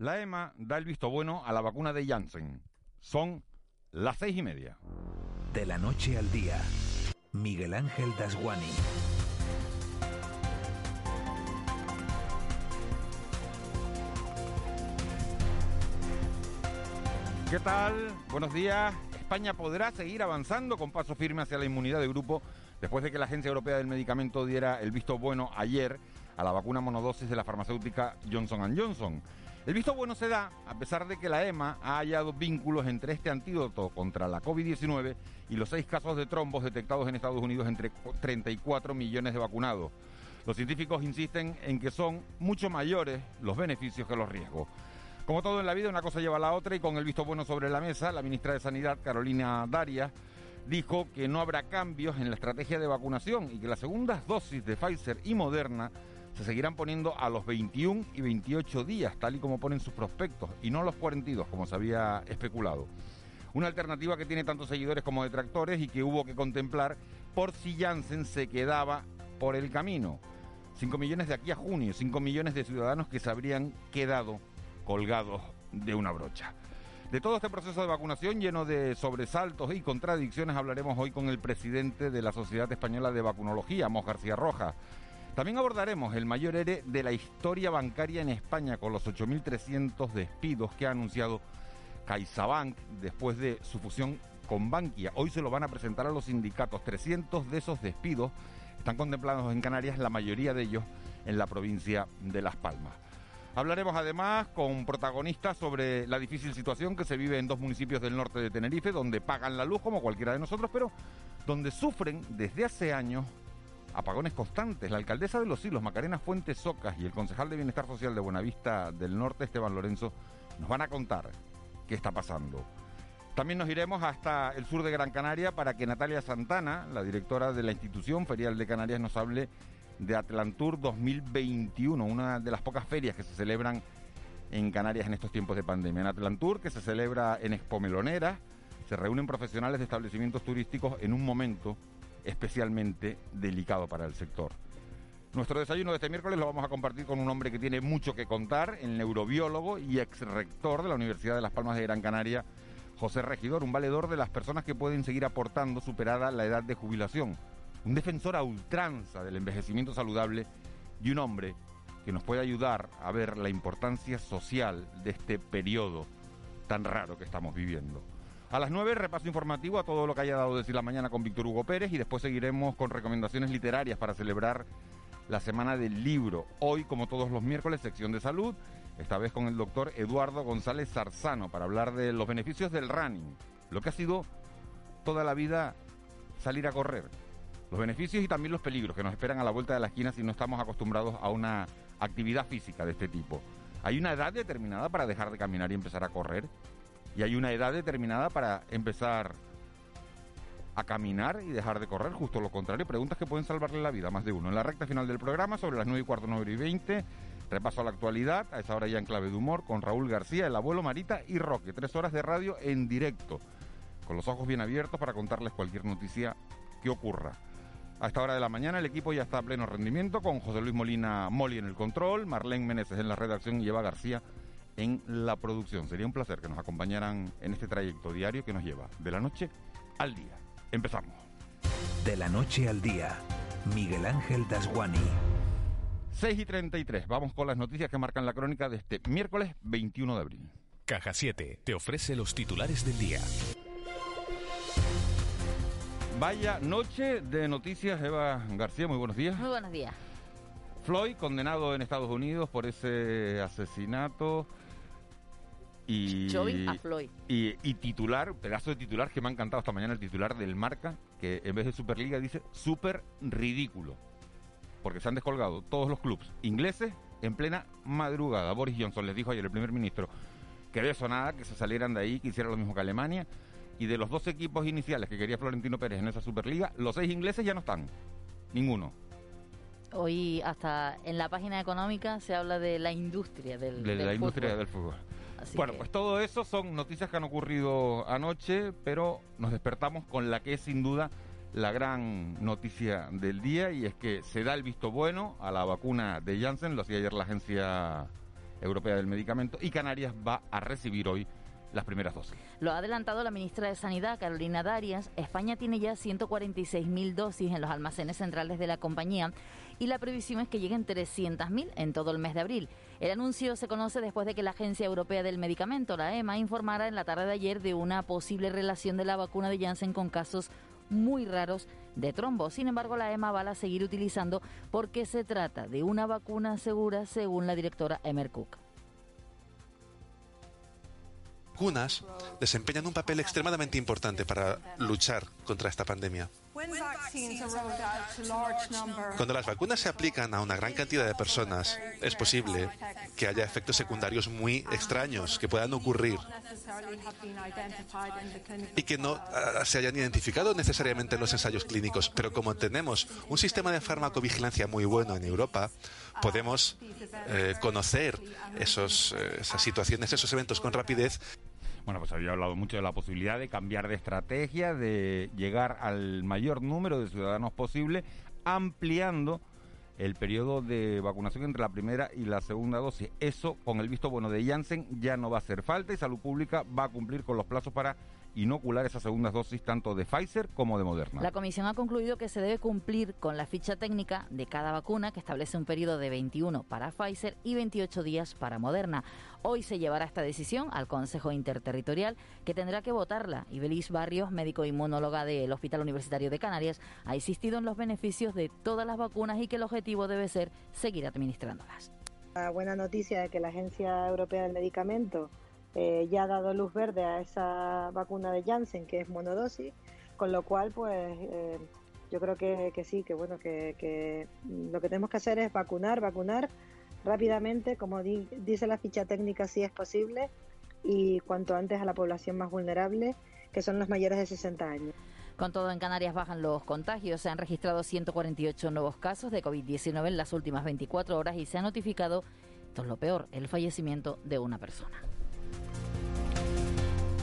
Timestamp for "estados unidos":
37.14-37.68, 251.82-252.48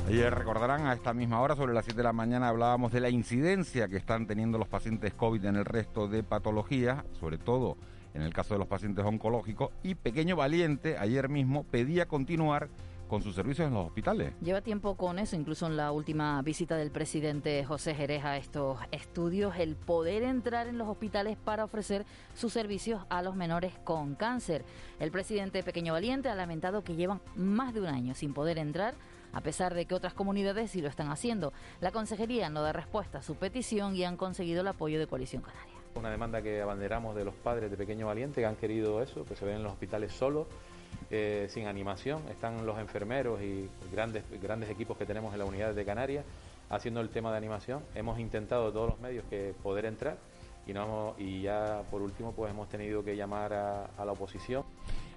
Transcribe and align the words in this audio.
Ayer 0.07 0.31
recordarán 0.35 0.85
a 0.85 0.93
esta 0.93 1.15
misma 1.15 1.41
hora, 1.41 1.55
sobre 1.55 1.73
las 1.73 1.83
7 1.83 1.97
de 1.97 2.03
la 2.03 2.13
mañana, 2.13 2.49
hablábamos 2.49 2.91
de 2.91 2.99
la 2.99 3.09
incidencia 3.09 3.87
que 3.87 3.97
están 3.97 4.27
teniendo 4.27 4.59
los 4.59 4.67
pacientes 4.67 5.15
COVID 5.15 5.43
en 5.45 5.55
el 5.55 5.65
resto 5.65 6.07
de 6.07 6.21
patologías, 6.21 7.03
sobre 7.19 7.39
todo 7.39 7.75
en 8.13 8.21
el 8.21 8.31
caso 8.31 8.53
de 8.53 8.59
los 8.59 8.67
pacientes 8.67 9.03
oncológicos. 9.03 9.71
Y 9.81 9.95
Pequeño 9.95 10.35
Valiente 10.35 10.95
ayer 10.99 11.27
mismo 11.27 11.63
pedía 11.63 12.07
continuar 12.07 12.69
con 13.07 13.23
sus 13.23 13.33
servicios 13.33 13.67
en 13.67 13.73
los 13.73 13.87
hospitales. 13.87 14.33
Lleva 14.41 14.61
tiempo 14.61 14.95
con 14.95 15.17
eso, 15.17 15.35
incluso 15.35 15.65
en 15.65 15.75
la 15.75 15.91
última 15.91 16.39
visita 16.43 16.77
del 16.77 16.91
presidente 16.91 17.63
José 17.65 17.95
Jerez 17.95 18.23
a 18.25 18.37
estos 18.37 18.79
estudios, 18.91 19.55
el 19.57 19.75
poder 19.75 20.21
entrar 20.21 20.67
en 20.67 20.77
los 20.77 20.87
hospitales 20.87 21.35
para 21.35 21.65
ofrecer 21.65 22.05
sus 22.35 22.53
servicios 22.53 23.03
a 23.09 23.23
los 23.23 23.35
menores 23.35 23.73
con 23.83 24.13
cáncer. 24.13 24.65
El 24.99 25.09
presidente 25.09 25.63
Pequeño 25.63 25.93
Valiente 25.93 26.29
ha 26.29 26.35
lamentado 26.35 26.83
que 26.83 26.95
llevan 26.95 27.21
más 27.35 27.73
de 27.73 27.81
un 27.81 27.87
año 27.87 28.13
sin 28.13 28.33
poder 28.33 28.59
entrar 28.59 28.93
a 29.35 29.41
pesar 29.41 29.73
de 29.73 29.85
que 29.85 29.93
otras 29.93 30.13
comunidades 30.13 30.71
sí 30.71 30.81
lo 30.81 30.87
están 30.87 31.11
haciendo. 31.11 31.53
La 31.81 31.91
consejería 31.91 32.49
no 32.49 32.61
da 32.61 32.71
respuesta 32.71 33.19
a 33.19 33.21
su 33.21 33.35
petición 33.35 33.95
y 33.95 34.05
han 34.05 34.15
conseguido 34.15 34.61
el 34.61 34.67
apoyo 34.67 34.97
de 34.97 35.07
Coalición 35.07 35.41
Canaria. 35.41 35.73
Una 35.95 36.09
demanda 36.09 36.41
que 36.41 36.61
abanderamos 36.61 37.15
de 37.15 37.25
los 37.25 37.35
padres 37.35 37.69
de 37.69 37.77
Pequeño 37.77 38.07
Valiente 38.07 38.41
que 38.41 38.47
han 38.47 38.55
querido 38.55 39.01
eso, 39.03 39.25
que 39.25 39.35
se 39.35 39.45
ven 39.45 39.57
en 39.57 39.63
los 39.63 39.73
hospitales 39.73 40.13
solos, 40.13 40.47
eh, 41.11 41.47
sin 41.49 41.67
animación. 41.67 42.21
Están 42.29 42.65
los 42.65 42.79
enfermeros 42.79 43.41
y 43.41 43.69
grandes, 43.91 44.23
grandes 44.41 44.69
equipos 44.69 44.97
que 44.97 45.05
tenemos 45.05 45.33
en 45.33 45.39
las 45.39 45.47
unidades 45.47 45.75
de 45.75 45.83
Canarias 45.83 46.23
haciendo 46.69 47.01
el 47.01 47.09
tema 47.09 47.31
de 47.31 47.37
animación. 47.37 47.83
Hemos 47.93 48.19
intentado 48.19 48.71
todos 48.71 48.89
los 48.89 48.99
medios 49.01 49.25
que 49.29 49.53
poder 49.61 49.85
entrar 49.85 50.17
y 51.17 51.41
ya 51.41 51.83
por 51.91 52.01
último 52.01 52.31
pues 52.31 52.51
hemos 52.51 52.69
tenido 52.69 53.03
que 53.03 53.15
llamar 53.17 53.53
a 53.53 54.05
la 54.05 54.11
oposición. 54.13 54.63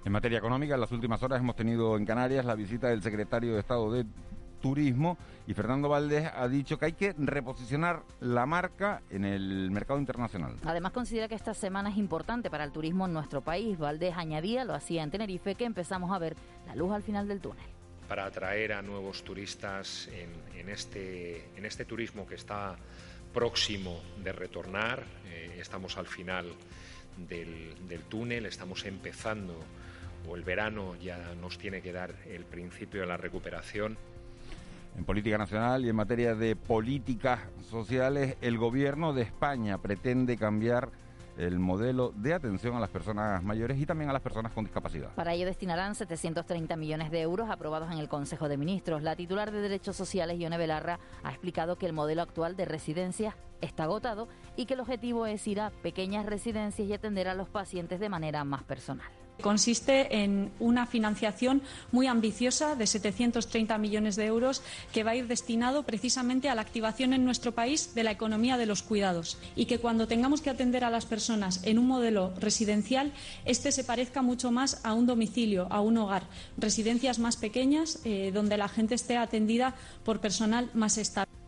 En 0.05 0.13
materia 0.13 0.37
económica, 0.37 0.75
en 0.75 0.81
las 0.81 0.91
últimas 0.91 1.21
horas 1.23 1.41
hemos 1.41 1.55
tenido 1.55 1.97
en 1.97 2.05
Canarias 2.05 2.45
la 2.45 2.55
visita 2.55 2.87
del 2.87 3.03
secretario 3.03 3.53
de 3.53 3.59
Estado 3.59 3.91
de 3.91 4.05
Turismo 4.61 5.17
y 5.45 5.53
Fernando 5.53 5.89
Valdés 5.89 6.29
ha 6.33 6.47
dicho 6.47 6.77
que 6.77 6.85
hay 6.85 6.93
que 6.93 7.13
reposicionar 7.17 8.03
la 8.21 8.45
marca 8.45 9.01
en 9.09 9.25
el 9.25 9.71
mercado 9.71 9.99
internacional. 9.99 10.55
Además 10.63 10.93
considera 10.93 11.27
que 11.27 11.35
esta 11.35 11.53
semana 11.53 11.89
es 11.89 11.97
importante 11.97 12.49
para 12.49 12.63
el 12.63 12.71
turismo 12.71 13.05
en 13.05 13.13
nuestro 13.13 13.41
país. 13.41 13.77
Valdés 13.77 14.15
añadía, 14.15 14.63
lo 14.63 14.73
hacía 14.73 15.03
en 15.03 15.11
Tenerife, 15.11 15.55
que 15.55 15.65
empezamos 15.65 16.11
a 16.11 16.19
ver 16.19 16.35
la 16.65 16.75
luz 16.75 16.93
al 16.93 17.03
final 17.03 17.27
del 17.27 17.41
túnel. 17.41 17.65
Para 18.07 18.25
atraer 18.25 18.73
a 18.73 18.81
nuevos 18.81 19.23
turistas 19.23 20.09
en, 20.57 20.69
este, 20.69 21.49
en 21.55 21.65
este 21.65 21.85
turismo 21.85 22.25
que 22.25 22.35
está 22.35 22.75
próximo 23.33 23.99
de 24.23 24.31
retornar, 24.31 25.03
eh, 25.27 25.57
estamos 25.59 25.97
al 25.97 26.07
final 26.07 26.47
del, 27.17 27.75
del 27.87 28.01
túnel, 28.03 28.45
estamos 28.45 28.85
empezando 28.85 29.55
o 30.27 30.35
el 30.35 30.43
verano 30.43 30.95
ya 30.95 31.33
nos 31.41 31.57
tiene 31.57 31.81
que 31.81 31.93
dar 31.93 32.13
el 32.27 32.45
principio 32.45 33.01
de 33.01 33.07
la 33.07 33.17
recuperación. 33.17 33.97
En 34.97 35.05
política 35.05 35.37
nacional 35.37 35.85
y 35.85 35.89
en 35.89 35.95
materia 35.95 36.35
de 36.35 36.55
políticas 36.55 37.39
sociales, 37.69 38.35
el 38.41 38.57
gobierno 38.57 39.13
de 39.13 39.21
España 39.21 39.77
pretende 39.77 40.35
cambiar 40.35 40.89
el 41.39 41.57
modelo 41.57 42.11
de 42.15 42.33
atención 42.33 42.75
a 42.75 42.81
las 42.81 42.89
personas 42.89 43.41
mayores 43.43 43.79
y 43.79 43.85
también 43.85 44.09
a 44.09 44.13
las 44.13 44.21
personas 44.21 44.51
con 44.51 44.65
discapacidad. 44.65 45.13
Para 45.15 45.33
ello 45.33 45.45
destinarán 45.45 45.95
730 45.95 46.75
millones 46.75 47.11
de 47.11 47.21
euros 47.21 47.49
aprobados 47.49 47.91
en 47.91 47.97
el 47.97 48.09
Consejo 48.09 48.49
de 48.49 48.57
Ministros. 48.57 49.01
La 49.01 49.15
titular 49.15 49.51
de 49.51 49.61
Derechos 49.61 49.95
Sociales, 49.95 50.37
Ione 50.37 50.57
Belarra, 50.57 50.99
ha 51.23 51.29
explicado 51.29 51.77
que 51.77 51.85
el 51.85 51.93
modelo 51.93 52.21
actual 52.21 52.57
de 52.57 52.65
residencias 52.65 53.35
está 53.61 53.83
agotado 53.83 54.27
y 54.57 54.65
que 54.65 54.73
el 54.73 54.81
objetivo 54.81 55.25
es 55.25 55.47
ir 55.47 55.61
a 55.61 55.69
pequeñas 55.69 56.25
residencias 56.25 56.87
y 56.87 56.93
atender 56.93 57.29
a 57.29 57.35
los 57.35 57.47
pacientes 57.47 58.01
de 58.01 58.09
manera 58.09 58.43
más 58.43 58.63
personal. 58.63 59.09
Consiste 59.41 60.23
en 60.23 60.51
una 60.59 60.85
financiación 60.85 61.61
muy 61.91 62.07
ambiciosa 62.07 62.75
de 62.75 62.87
730 62.87 63.77
millones 63.77 64.15
de 64.15 64.25
euros 64.25 64.61
que 64.91 65.03
va 65.03 65.11
a 65.11 65.15
ir 65.15 65.27
destinado 65.27 65.83
precisamente 65.83 66.49
a 66.49 66.55
la 66.55 66.61
activación 66.61 67.13
en 67.13 67.25
nuestro 67.25 67.53
país 67.53 67.95
de 67.95 68.03
la 68.03 68.11
economía 68.11 68.57
de 68.57 68.65
los 68.65 68.83
cuidados 68.83 69.37
y 69.55 69.65
que 69.65 69.79
cuando 69.79 70.07
tengamos 70.07 70.41
que 70.41 70.49
atender 70.49 70.83
a 70.83 70.89
las 70.89 71.05
personas 71.05 71.61
en 71.63 71.79
un 71.79 71.87
modelo 71.87 72.33
residencial, 72.39 73.13
este 73.45 73.71
se 73.71 73.83
parezca 73.83 74.21
mucho 74.21 74.51
más 74.51 74.81
a 74.83 74.93
un 74.93 75.05
domicilio, 75.05 75.67
a 75.71 75.81
un 75.81 75.97
hogar, 75.97 76.23
residencias 76.57 77.19
más 77.19 77.37
pequeñas 77.37 77.99
eh, 78.03 78.31
donde 78.33 78.57
la 78.57 78.67
gente 78.67 78.95
esté 78.95 79.17
atendida 79.17 79.75
por 80.03 80.19
personal 80.19 80.69
más 80.73 80.97
estable. 80.97 81.38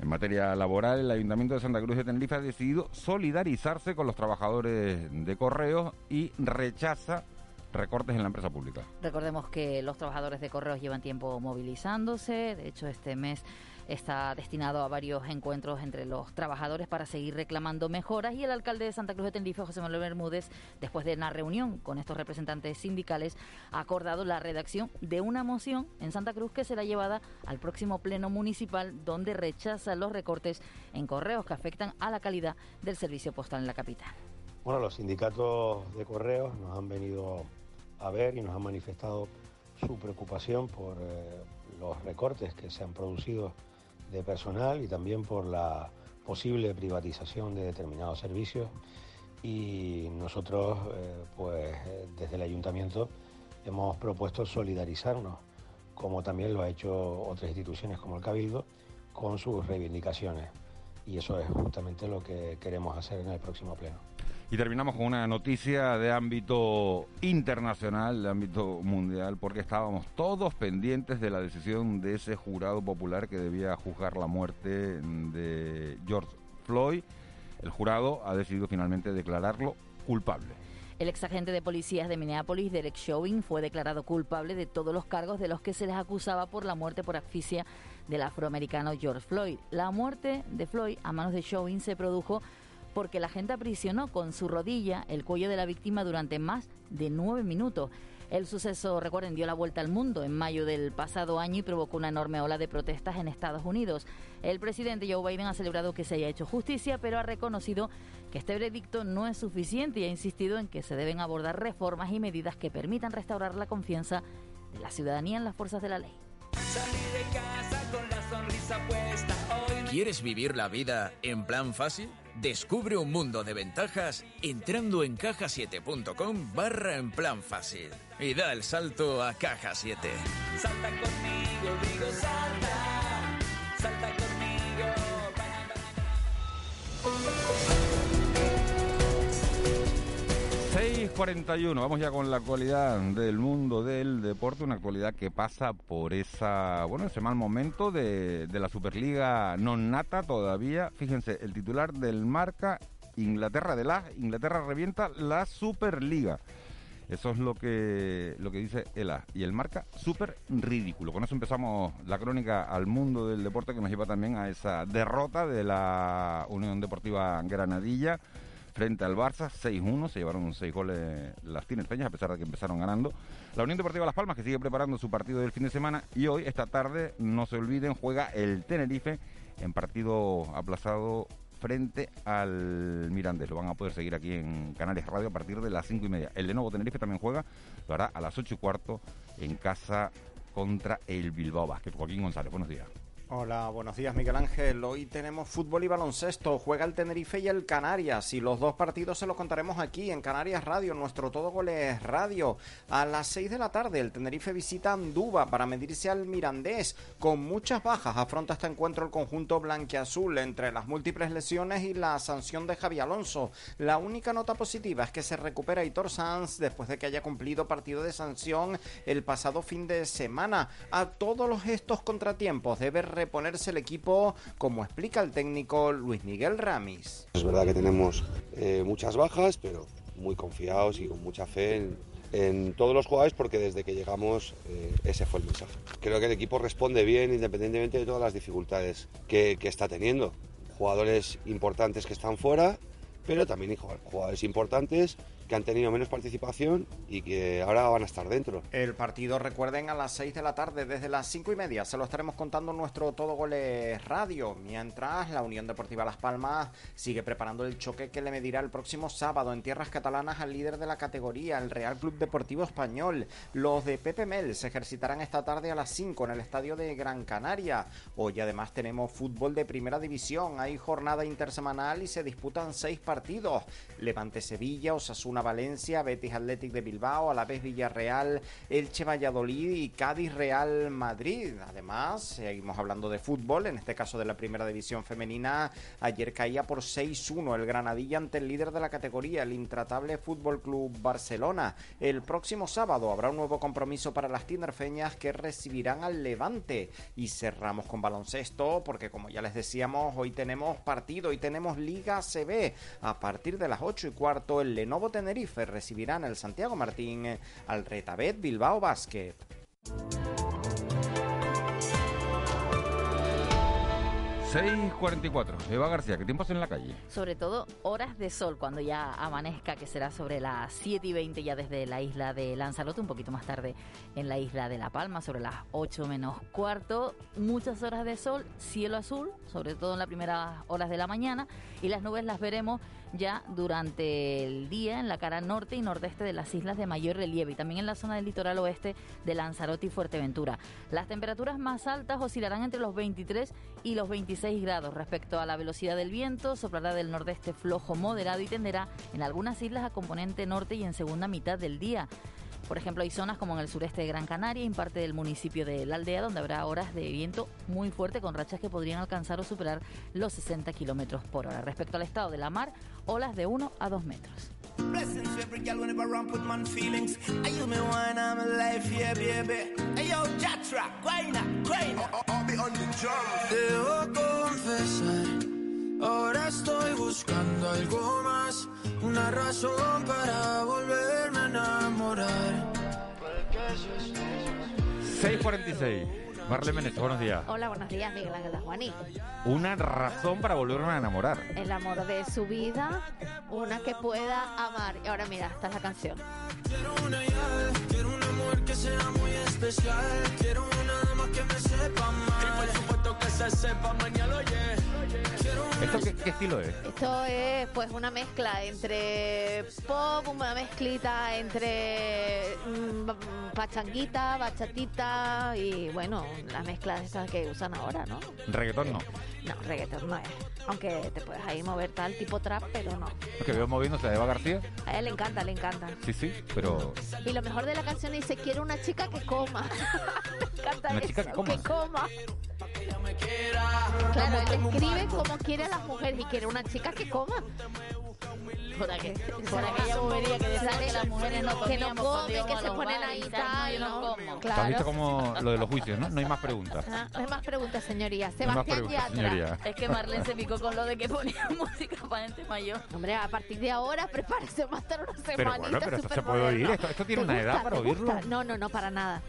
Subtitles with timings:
[0.00, 4.14] En materia laboral, el Ayuntamiento de Santa Cruz de Tenerife ha decidido solidarizarse con los
[4.14, 7.24] trabajadores de correos y rechaza
[7.72, 8.82] recortes en la empresa pública.
[9.02, 13.44] Recordemos que los trabajadores de correos llevan tiempo movilizándose, de hecho este mes
[13.88, 18.84] está destinado a varios encuentros entre los trabajadores para seguir reclamando mejoras y el alcalde
[18.84, 20.48] de Santa Cruz de Tenerife, José Manuel Bermúdez,
[20.80, 23.36] después de una reunión con estos representantes sindicales,
[23.70, 27.98] ha acordado la redacción de una moción en Santa Cruz que será llevada al próximo
[27.98, 30.60] pleno municipal donde rechaza los recortes
[30.92, 34.12] en correos que afectan a la calidad del servicio postal en la capital.
[34.64, 37.44] Bueno, los sindicatos de correos nos han venido
[38.00, 39.28] a ver y nos han manifestado
[39.80, 41.44] su preocupación por eh,
[41.78, 43.52] los recortes que se han producido
[44.16, 45.90] de personal y también por la
[46.24, 48.68] posible privatización de determinados servicios
[49.42, 51.76] y nosotros eh, pues
[52.18, 53.08] desde el ayuntamiento
[53.64, 55.38] hemos propuesto solidarizarnos
[55.94, 58.64] como también lo ha hecho otras instituciones como el Cabildo
[59.12, 60.50] con sus reivindicaciones
[61.06, 63.98] y eso es justamente lo que queremos hacer en el próximo pleno.
[64.48, 71.18] Y terminamos con una noticia de ámbito internacional, de ámbito mundial, porque estábamos todos pendientes
[71.18, 76.30] de la decisión de ese jurado popular que debía juzgar la muerte de George
[76.62, 77.02] Floyd.
[77.60, 79.74] El jurado ha decidido finalmente declararlo
[80.06, 80.46] culpable.
[81.00, 85.06] El ex agente de policías de Minneapolis, Derek Chauvin, fue declarado culpable de todos los
[85.06, 87.66] cargos de los que se les acusaba por la muerte por asfixia
[88.06, 89.58] del afroamericano George Floyd.
[89.72, 92.42] La muerte de Floyd a manos de Chauvin se produjo
[92.96, 97.10] porque la gente aprisionó con su rodilla el cuello de la víctima durante más de
[97.10, 97.90] nueve minutos.
[98.30, 101.98] El suceso, recuerden, dio la vuelta al mundo en mayo del pasado año y provocó
[101.98, 104.06] una enorme ola de protestas en Estados Unidos.
[104.42, 107.90] El presidente Joe Biden ha celebrado que se haya hecho justicia, pero ha reconocido
[108.32, 112.10] que este veredicto no es suficiente y ha insistido en que se deben abordar reformas
[112.12, 114.22] y medidas que permitan restaurar la confianza
[114.72, 116.12] de la ciudadanía en las fuerzas de la ley.
[119.90, 122.08] ¿Quieres vivir la vida en plan fácil?
[122.40, 127.88] Descubre un mundo de ventajas entrando en cajasiete.com barra en plan fácil
[128.18, 130.10] y da el salto a Caja 7.
[130.58, 132.85] Salta conmigo, digo salta,
[141.08, 146.12] 6.41, vamos ya con la actualidad del mundo del deporte, una actualidad que pasa por
[146.12, 150.90] esa, bueno, ese mal momento de, de la Superliga non nata todavía.
[150.98, 152.80] Fíjense, el titular del marca,
[153.14, 156.40] Inglaterra de la, Inglaterra revienta la Superliga.
[157.08, 159.22] Eso es lo que, lo que dice el A.
[159.32, 161.12] Y el marca súper ridículo.
[161.12, 164.84] Con eso empezamos la crónica al mundo del deporte que nos lleva también a esa
[164.86, 168.18] derrota de la Unión Deportiva Granadilla
[168.76, 172.78] frente al Barça, 6-1, se llevaron 6 goles las tinerfeñas a pesar de que empezaron
[172.78, 173.10] ganando.
[173.56, 176.26] La Unión Deportiva Las Palmas que sigue preparando su partido del fin de semana y
[176.26, 179.18] hoy, esta tarde, no se olviden, juega el Tenerife
[179.62, 181.26] en partido aplazado
[181.58, 183.48] frente al Mirandés.
[183.48, 186.08] Lo van a poder seguir aquí en Canales Radio a partir de las 5 y
[186.10, 186.30] media.
[186.34, 187.46] El de nuevo Tenerife también juega,
[187.88, 189.00] lo hará a las 8 y cuarto
[189.38, 190.10] en casa
[190.52, 191.92] contra el Bilbao Basket.
[191.92, 193.05] Joaquín González, buenos días.
[193.28, 194.84] Hola, buenos días Miguel Ángel.
[194.84, 196.60] Hoy tenemos fútbol y baloncesto.
[196.60, 198.32] Juega el Tenerife y el Canarias.
[198.32, 202.56] Y los dos partidos se los contaremos aquí en Canarias Radio, nuestro Todo Goles Radio.
[202.88, 206.94] A las 6 de la tarde el Tenerife visita Anduba para medirse al Mirandés.
[207.18, 212.20] Con muchas bajas afronta este encuentro el conjunto blanquiazul entre las múltiples lesiones y la
[212.20, 213.50] sanción de Javi Alonso.
[213.78, 217.66] La única nota positiva es que se recupera Hitor Sanz después de que haya cumplido
[217.66, 220.68] partido de sanción el pasado fin de semana.
[220.92, 227.26] A todos estos contratiempos debe reponerse el equipo, como explica el técnico Luis Miguel Ramis.
[227.34, 228.22] Es verdad que tenemos
[228.56, 231.88] eh, muchas bajas, pero muy confiados y con mucha fe
[232.32, 235.72] en, todos los jugadores porque desde que llegamos eh, ese fue el mensaje.
[236.00, 240.32] Creo que el equipo responde bien independientemente de todas las dificultades que, que está teniendo.
[240.76, 242.78] Jugadores importantes que están fuera,
[243.26, 245.16] pero también jugadores importantes
[245.48, 248.62] que han tenido menos participación y que ahora van a estar dentro.
[248.72, 251.96] El partido, recuerden, a las 6 de la tarde, desde las 5 y media, se
[251.96, 257.22] lo estaremos contando en nuestro Todo Goles Radio, mientras la Unión Deportiva Las Palmas sigue
[257.22, 260.86] preparando el choque que le medirá el próximo sábado en tierras catalanas al líder de
[260.86, 263.26] la categoría, el Real Club Deportivo Español.
[263.52, 266.94] Los de Pepe Mel se ejercitarán esta tarde a las 5 en el estadio de
[266.94, 267.86] Gran Canaria.
[268.16, 273.62] Hoy además tenemos fútbol de primera división, hay jornada intersemanal y se disputan 6 partidos.
[273.98, 279.88] Levante Sevilla, Osasuna Valencia, Betis Athletic de Bilbao, a la vez Villarreal, Elche Valladolid y
[279.90, 281.54] Cádiz Real Madrid.
[281.68, 285.70] Además, seguimos hablando de fútbol, en este caso de la primera división femenina.
[286.00, 290.60] Ayer caía por 6-1 el Granadilla ante el líder de la categoría, el intratable Fútbol
[290.60, 291.74] Club Barcelona.
[292.00, 296.90] El próximo sábado habrá un nuevo compromiso para las tinerfeñas que recibirán al Levante.
[297.16, 302.20] Y cerramos con baloncesto, porque como ya les decíamos, hoy tenemos partido, y tenemos Liga
[302.20, 302.74] CB.
[303.02, 307.26] A partir de las 8 y cuarto, el Lenovo Tenerife recibirán el Santiago Martín
[307.66, 309.34] al Retabet Bilbao Basket.
[314.52, 315.72] 6.44.
[315.72, 316.94] Eva García, ¿qué tiempo hace en la calle?
[317.08, 321.42] Sobre todo horas de sol cuando ya amanezca, que será sobre las 7 y 20
[321.42, 323.74] ya desde la isla de Lanzarote, un poquito más tarde
[324.14, 327.16] en la isla de La Palma, sobre las 8 menos cuarto.
[327.36, 331.48] Muchas horas de sol, cielo azul, sobre todo en las primeras horas de la mañana,
[331.82, 332.80] y las nubes las veremos
[333.12, 337.16] ya durante el día en la cara norte y nordeste de las islas de mayor
[337.16, 340.58] relieve y también en la zona del litoral oeste de Lanzarote y Fuerteventura.
[340.90, 344.94] Las temperaturas más altas oscilarán entre los 23 y los 26 grados.
[344.94, 349.60] Respecto a la velocidad del viento, soplará del nordeste flojo moderado y tenderá en algunas
[349.60, 352.08] islas a componente norte y en segunda mitad del día.
[352.68, 355.14] Por ejemplo, hay zonas como en el sureste de Gran Canaria y en parte del
[355.14, 359.00] municipio de La Aldea, donde habrá horas de viento muy fuerte con rachas que podrían
[359.00, 359.80] alcanzar o superar
[360.14, 361.62] los 60 kilómetros por hora.
[361.62, 362.72] Respecto al estado de la mar,
[363.06, 364.50] olas de 1 a 2 metros.
[376.02, 378.68] Ahora estoy buscando algo más,
[379.02, 381.85] una razón para volverme a.
[385.22, 386.26] 6.46.
[386.48, 387.42] Marle Menezes, buenos días.
[387.48, 388.92] Hola, buenos días, Miguel Ángel Juaní.
[389.46, 391.42] Una razón para volverme a enamorar.
[391.56, 393.02] El amor de su vida,
[393.50, 394.94] una que pueda amar.
[395.04, 396.16] Y ahora mira, esta es la canción.
[396.68, 400.04] Quiero una ya, quiero un amor que sea muy especial.
[400.38, 402.95] Quiero una más que me sepa mal.
[403.14, 404.56] Que se sepa mañana, oye.
[405.82, 406.68] ¿Esto qué, qué estilo es?
[406.68, 413.10] Esto es pues una mezcla entre pop, una mezclita entre mm,
[413.54, 418.18] pachanguita, bachatita y bueno, las mezclas esas que usan ahora, ¿no?
[418.48, 418.98] Reggaetón no.
[419.44, 420.28] No, reggaetón no es.
[420.66, 423.06] Aunque te puedes ahí mover tal tipo trap, pero no.
[423.38, 424.60] Porque veo moviéndose a Eva García.
[424.86, 425.88] A él le encanta, le encanta.
[426.04, 426.92] Sí, sí, pero
[427.24, 429.64] Y lo mejor de la canción dice, quiero una chica que coma.
[430.40, 431.56] me encanta Una eso, chica que coma.
[431.62, 432.08] coma.
[434.12, 437.36] Claro, él escribe como quiere a las mujeres y quiere una chica que coma.
[438.78, 439.18] Por, aquel-
[439.50, 443.02] por aquella bobería que decía que las mujeres no que no comen, que se ponen
[443.02, 444.00] ahí y tal, no ¿no?
[444.00, 444.16] como.
[444.16, 444.68] ¿tú has Claro.
[444.68, 446.08] visto como lo de los juicios, no?
[446.10, 446.84] No hay más preguntas.
[446.90, 448.28] Ah, no hay más preguntas, señoría.
[448.30, 449.16] No Sebastián preguntas, Yatra.
[449.16, 449.58] señoría.
[449.64, 452.80] Es que Marlene se picó con lo de que ponía música para gente mayor.
[452.94, 456.14] Hombre, a partir de ahora prepárese va a estar una semanita Pero bueno, pero esto
[456.14, 456.70] se puede oír.
[456.70, 457.50] Esto, esto tiene ¿Te una gusta?
[457.52, 458.20] edad para oírlo.
[458.26, 459.22] No, no, no, para nada.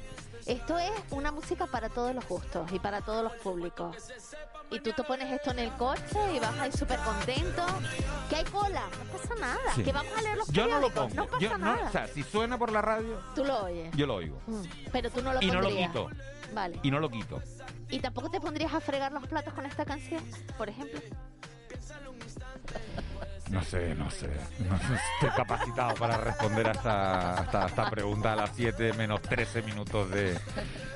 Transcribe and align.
Esto 0.47 0.79
es 0.79 0.91
una 1.11 1.31
música 1.31 1.65
para 1.67 1.89
todos 1.89 2.15
los 2.15 2.25
gustos 2.27 2.71
y 2.71 2.79
para 2.79 3.01
todos 3.01 3.23
los 3.23 3.33
públicos. 3.33 3.95
Y 4.69 4.79
tú 4.79 4.91
te 4.93 5.03
pones 5.03 5.31
esto 5.31 5.51
en 5.51 5.59
el 5.59 5.71
coche 5.73 6.17
y 6.35 6.39
vas 6.39 6.57
ahí 6.59 6.71
súper 6.71 6.99
contento. 6.99 7.65
Que 8.29 8.37
hay 8.37 8.43
cola, 8.45 8.83
no 9.05 9.11
pasa 9.17 9.35
nada. 9.39 9.73
Sí. 9.75 9.83
Que 9.83 9.91
vamos 9.91 10.11
a 10.17 10.21
leer 10.21 10.37
los 10.37 10.47
Yo 10.49 10.67
no 10.67 10.79
lo 10.79 10.89
pongo. 10.89 11.13
No 11.15 11.25
pasa 11.25 11.39
Yo 11.39 11.49
no- 11.51 11.57
nada. 11.57 11.87
o 11.87 11.91
sea, 11.91 12.07
si 12.07 12.23
suena 12.23 12.57
por 12.57 12.71
la 12.71 12.81
radio, 12.81 13.19
tú 13.35 13.43
lo 13.43 13.63
oyes. 13.65 13.93
yo 13.95 14.07
lo 14.07 14.15
oigo. 14.15 14.39
Mm, 14.47 14.61
Pero 14.91 15.09
tú 15.09 15.21
no 15.21 15.33
lo 15.33 15.41
Y 15.41 15.47
no 15.51 15.61
lo 15.61 15.69
quito. 15.69 16.09
Vale. 16.53 16.79
Y 16.81 16.91
no 16.91 16.99
lo 16.99 17.09
quito. 17.09 17.41
¿Y 17.89 17.99
tampoco 17.99 18.29
te 18.29 18.39
pondrías 18.39 18.73
a 18.73 18.79
fregar 18.79 19.11
los 19.11 19.25
platos 19.27 19.53
con 19.53 19.65
esta 19.65 19.85
canción, 19.85 20.23
por 20.57 20.69
ejemplo? 20.69 20.99
No 23.49 23.63
sé, 23.63 23.95
no 23.95 24.09
sé. 24.09 24.29
No 24.59 24.75
estoy 24.75 25.29
capacitado 25.35 25.93
para 25.95 26.17
responder 26.17 26.67
a 26.67 26.71
esta, 26.71 27.65
esta, 27.67 27.89
pregunta 27.89 28.33
a 28.33 28.35
las 28.35 28.51
7 28.55 28.93
menos 28.93 29.21
13 29.21 29.61
minutos 29.61 30.09
de, 30.11 30.37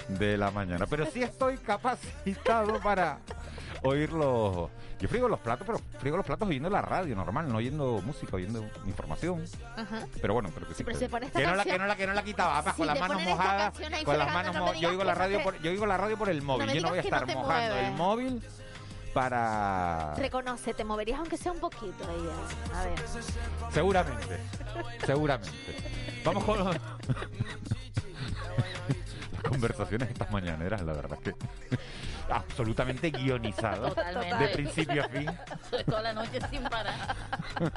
de 0.09 0.37
la 0.37 0.51
mañana. 0.51 0.85
Pero 0.87 1.05
sí 1.05 1.23
estoy 1.23 1.57
capacitado 1.57 2.79
para 2.81 3.19
oírlo. 3.83 4.69
Yo 4.99 5.07
frigo 5.07 5.27
los 5.27 5.39
platos, 5.39 5.65
pero 5.65 5.79
frigo 5.99 6.17
los 6.17 6.25
platos 6.25 6.47
oyendo 6.47 6.69
la 6.69 6.81
radio 6.81 7.15
normal, 7.15 7.47
no 7.51 7.57
oyendo 7.57 8.01
música, 8.03 8.35
oyendo 8.35 8.63
información. 8.85 9.43
Ajá. 9.75 10.05
Pero 10.21 10.33
bueno, 10.33 10.49
pero 10.53 10.67
que 10.67 10.75
sí. 10.75 10.83
Pero 10.83 10.99
que, 10.99 11.05
se 11.05 11.09
pone 11.09 11.25
esta 11.25 11.39
que 11.39 11.47
no 11.47 11.55
la, 11.55 11.63
que 11.63 11.77
no 11.77 11.87
la 11.87 11.95
que 11.95 12.07
no 12.07 12.13
la 12.13 12.23
quitaba, 12.23 12.61
Si 12.63 12.77
con 12.77 12.87
las 12.87 12.99
manos 12.99 13.21
mojadas, 13.23 13.73
con 14.05 14.17
las 14.19 14.33
manos 14.33 14.55
no 14.55 14.65
mo- 14.65 14.73
yo 14.75 14.89
oigo 14.89 15.03
la 15.03 15.15
radio 15.15 15.41
por, 15.41 15.59
yo 15.61 15.71
oigo 15.71 15.85
la 15.87 15.97
radio 15.97 16.17
por 16.17 16.29
el 16.29 16.41
móvil, 16.43 16.71
yo 16.71 16.81
no 16.81 16.89
voy 16.89 16.99
a 16.99 17.01
estar 17.01 17.25
mojando 17.33 17.75
el 17.75 17.91
móvil 17.93 18.43
para 19.13 20.13
Reconoce, 20.15 20.73
te 20.73 20.83
moverías 20.83 21.19
aunque 21.19 21.37
sea 21.37 21.51
un 21.51 21.59
poquito 21.59 22.03
ella. 22.03 22.79
A 22.79 22.85
ver. 22.85 22.99
Seguramente, 23.71 24.39
seguramente. 25.05 25.75
Vamos 26.23 26.43
con 26.43 26.59
los- 26.59 26.75
las 26.75 26.81
conversaciones 29.49 30.09
estas 30.09 30.31
mañaneras, 30.31 30.81
la 30.81 30.93
verdad 30.93 31.17
que 31.19 31.33
absolutamente 32.29 33.09
guionizado 33.11 33.89
Totalmente. 33.89 34.35
de 34.37 34.47
principio 34.49 35.03
a 35.03 35.09
fin. 35.09 35.31
Toda 35.85 36.01
la 36.01 36.13
noche 36.13 36.39
sin 36.49 36.63
parar. 36.63 37.15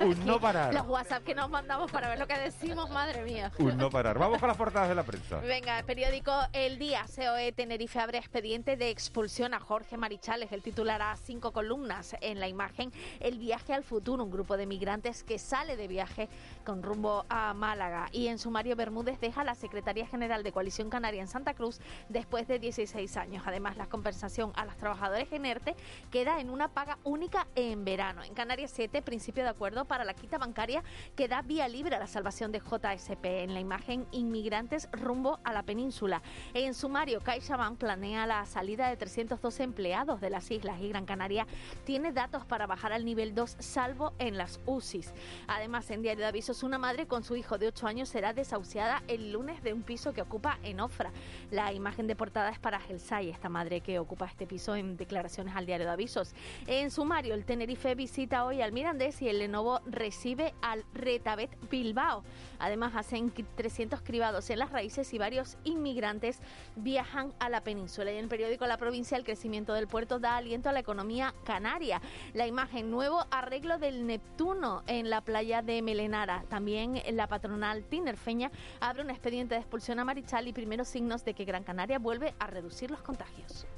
Un 0.00 0.26
no 0.26 0.40
parar, 0.40 0.72
Los 0.74 0.86
WhatsApp 0.86 1.24
que 1.24 1.34
nos 1.34 1.50
mandamos 1.50 1.90
para 1.90 2.08
ver 2.08 2.18
lo 2.18 2.26
que 2.26 2.38
decimos, 2.38 2.90
madre 2.90 3.22
mía. 3.22 3.50
un 3.58 3.76
no 3.76 3.90
parar. 3.90 4.18
Vamos 4.18 4.38
con 4.38 4.48
las 4.48 4.56
portadas 4.56 4.88
de 4.88 4.94
la 4.94 5.02
prensa. 5.02 5.38
Venga, 5.40 5.78
el 5.78 5.84
periódico 5.84 6.32
El 6.52 6.78
Día, 6.78 7.04
COE 7.14 7.52
Tenerife 7.52 7.98
abre 8.00 8.18
expediente 8.18 8.76
de 8.76 8.90
expulsión 8.90 9.54
a 9.54 9.60
Jorge 9.60 9.96
Marichales. 9.96 10.52
El 10.52 10.62
titular 10.62 11.02
a 11.02 11.16
cinco 11.16 11.52
columnas. 11.52 12.16
En 12.20 12.40
la 12.40 12.48
imagen, 12.48 12.92
El 13.20 13.38
viaje 13.38 13.74
al 13.74 13.82
futuro, 13.82 14.22
un 14.22 14.30
grupo 14.30 14.56
de 14.56 14.66
migrantes 14.66 15.24
que 15.24 15.38
sale 15.38 15.76
de 15.76 15.88
viaje 15.88 16.28
con 16.64 16.82
rumbo 16.82 17.24
a 17.28 17.52
Málaga. 17.54 18.08
Y 18.12 18.28
en 18.28 18.38
sumario, 18.38 18.76
Bermúdez 18.76 19.18
deja 19.20 19.44
la 19.44 19.54
Secretaría 19.54 20.06
General 20.06 20.42
de 20.42 20.52
Coalición 20.52 20.90
Canaria 20.90 21.20
en 21.20 21.28
Santa 21.28 21.54
Cruz 21.54 21.80
después 22.08 22.46
de 22.48 22.58
16 22.58 23.16
años. 23.16 23.42
Además, 23.46 23.76
la 23.76 23.86
compensación 23.86 24.52
a 24.54 24.64
los 24.64 24.76
trabajadores 24.76 25.30
en 25.32 25.46
ERTE 25.46 25.74
queda 26.10 26.40
en 26.40 26.50
una 26.50 26.68
paga 26.68 26.98
única 27.04 27.46
en 27.54 27.84
verano. 27.84 28.22
En 28.22 28.34
Canarias 28.34 28.70
7, 28.74 29.02
principio 29.02 29.42
de 29.42 29.50
acuerdo 29.50 29.63
para 29.64 30.04
la 30.04 30.12
quita 30.12 30.36
bancaria 30.36 30.82
que 31.16 31.26
da 31.26 31.40
vía 31.40 31.66
libre 31.68 31.96
a 31.96 31.98
la 31.98 32.06
salvación 32.06 32.52
de 32.52 32.60
JSP. 32.60 33.24
En 33.24 33.54
la 33.54 33.60
imagen, 33.60 34.06
inmigrantes 34.12 34.90
rumbo 34.92 35.40
a 35.42 35.54
la 35.54 35.62
península. 35.62 36.20
En 36.52 36.74
sumario, 36.74 37.22
CaixaBank 37.22 37.78
planea 37.78 38.26
la 38.26 38.44
salida 38.44 38.90
de 38.90 38.96
312 38.98 39.62
empleados 39.62 40.20
de 40.20 40.28
las 40.28 40.50
islas 40.50 40.80
y 40.82 40.90
Gran 40.90 41.06
Canaria 41.06 41.46
tiene 41.84 42.12
datos 42.12 42.44
para 42.44 42.66
bajar 42.66 42.92
al 42.92 43.06
nivel 43.06 43.34
2, 43.34 43.56
salvo 43.58 44.12
en 44.18 44.36
las 44.36 44.60
UCIs. 44.66 45.14
Además, 45.46 45.90
en 45.90 46.02
Diario 46.02 46.20
de 46.20 46.28
Avisos, 46.28 46.62
una 46.62 46.76
madre 46.76 47.06
con 47.06 47.24
su 47.24 47.34
hijo 47.34 47.56
de 47.56 47.68
8 47.68 47.86
años 47.86 48.10
será 48.10 48.34
desahuciada 48.34 49.02
el 49.08 49.32
lunes 49.32 49.62
de 49.62 49.72
un 49.72 49.82
piso 49.82 50.12
que 50.12 50.20
ocupa 50.20 50.58
en 50.62 50.80
Ofra. 50.80 51.10
La 51.50 51.72
imagen 51.72 52.06
de 52.06 52.16
portada 52.16 52.50
es 52.50 52.58
para 52.58 52.80
Gelsay, 52.80 53.30
esta 53.30 53.48
madre 53.48 53.80
que 53.80 53.98
ocupa 53.98 54.26
este 54.26 54.46
piso 54.46 54.76
en 54.76 54.98
declaraciones 54.98 55.56
al 55.56 55.64
Diario 55.64 55.86
de 55.86 55.92
Avisos. 55.92 56.34
En 56.66 56.90
sumario, 56.90 57.32
el 57.32 57.46
Tenerife 57.46 57.94
visita 57.94 58.44
hoy 58.44 58.60
al 58.60 58.72
Mirandés 58.72 59.22
y 59.22 59.28
el 59.28 59.38
Lenovo 59.54 59.80
recibe 59.86 60.52
al 60.62 60.84
Retabet 60.94 61.48
Bilbao. 61.70 62.24
Además, 62.58 62.96
hacen 62.96 63.30
300 63.30 64.02
cribados 64.02 64.50
en 64.50 64.58
las 64.58 64.72
raíces 64.72 65.14
y 65.14 65.18
varios 65.18 65.58
inmigrantes 65.62 66.40
viajan 66.74 67.32
a 67.38 67.48
la 67.48 67.60
península. 67.60 68.10
Y 68.10 68.16
en 68.16 68.24
el 68.24 68.28
periódico 68.28 68.66
La 68.66 68.78
Provincia, 68.78 69.16
el 69.16 69.22
crecimiento 69.22 69.72
del 69.72 69.86
puerto 69.86 70.18
da 70.18 70.36
aliento 70.36 70.70
a 70.70 70.72
la 70.72 70.80
economía 70.80 71.34
canaria. 71.44 72.02
La 72.32 72.48
imagen, 72.48 72.90
nuevo 72.90 73.26
arreglo 73.30 73.78
del 73.78 74.08
Neptuno 74.08 74.82
en 74.88 75.08
la 75.08 75.20
playa 75.20 75.62
de 75.62 75.82
Melenara. 75.82 76.42
También 76.48 77.00
la 77.12 77.28
patronal 77.28 77.84
tinerfeña 77.84 78.50
abre 78.80 79.02
un 79.02 79.10
expediente 79.10 79.54
de 79.54 79.60
expulsión 79.60 80.00
a 80.00 80.04
Marichal 80.04 80.48
y 80.48 80.52
primeros 80.52 80.88
signos 80.88 81.24
de 81.24 81.34
que 81.34 81.44
Gran 81.44 81.62
Canaria 81.62 82.00
vuelve 82.00 82.34
a 82.40 82.48
reducir 82.48 82.90
los 82.90 83.02
contagios. 83.02 83.68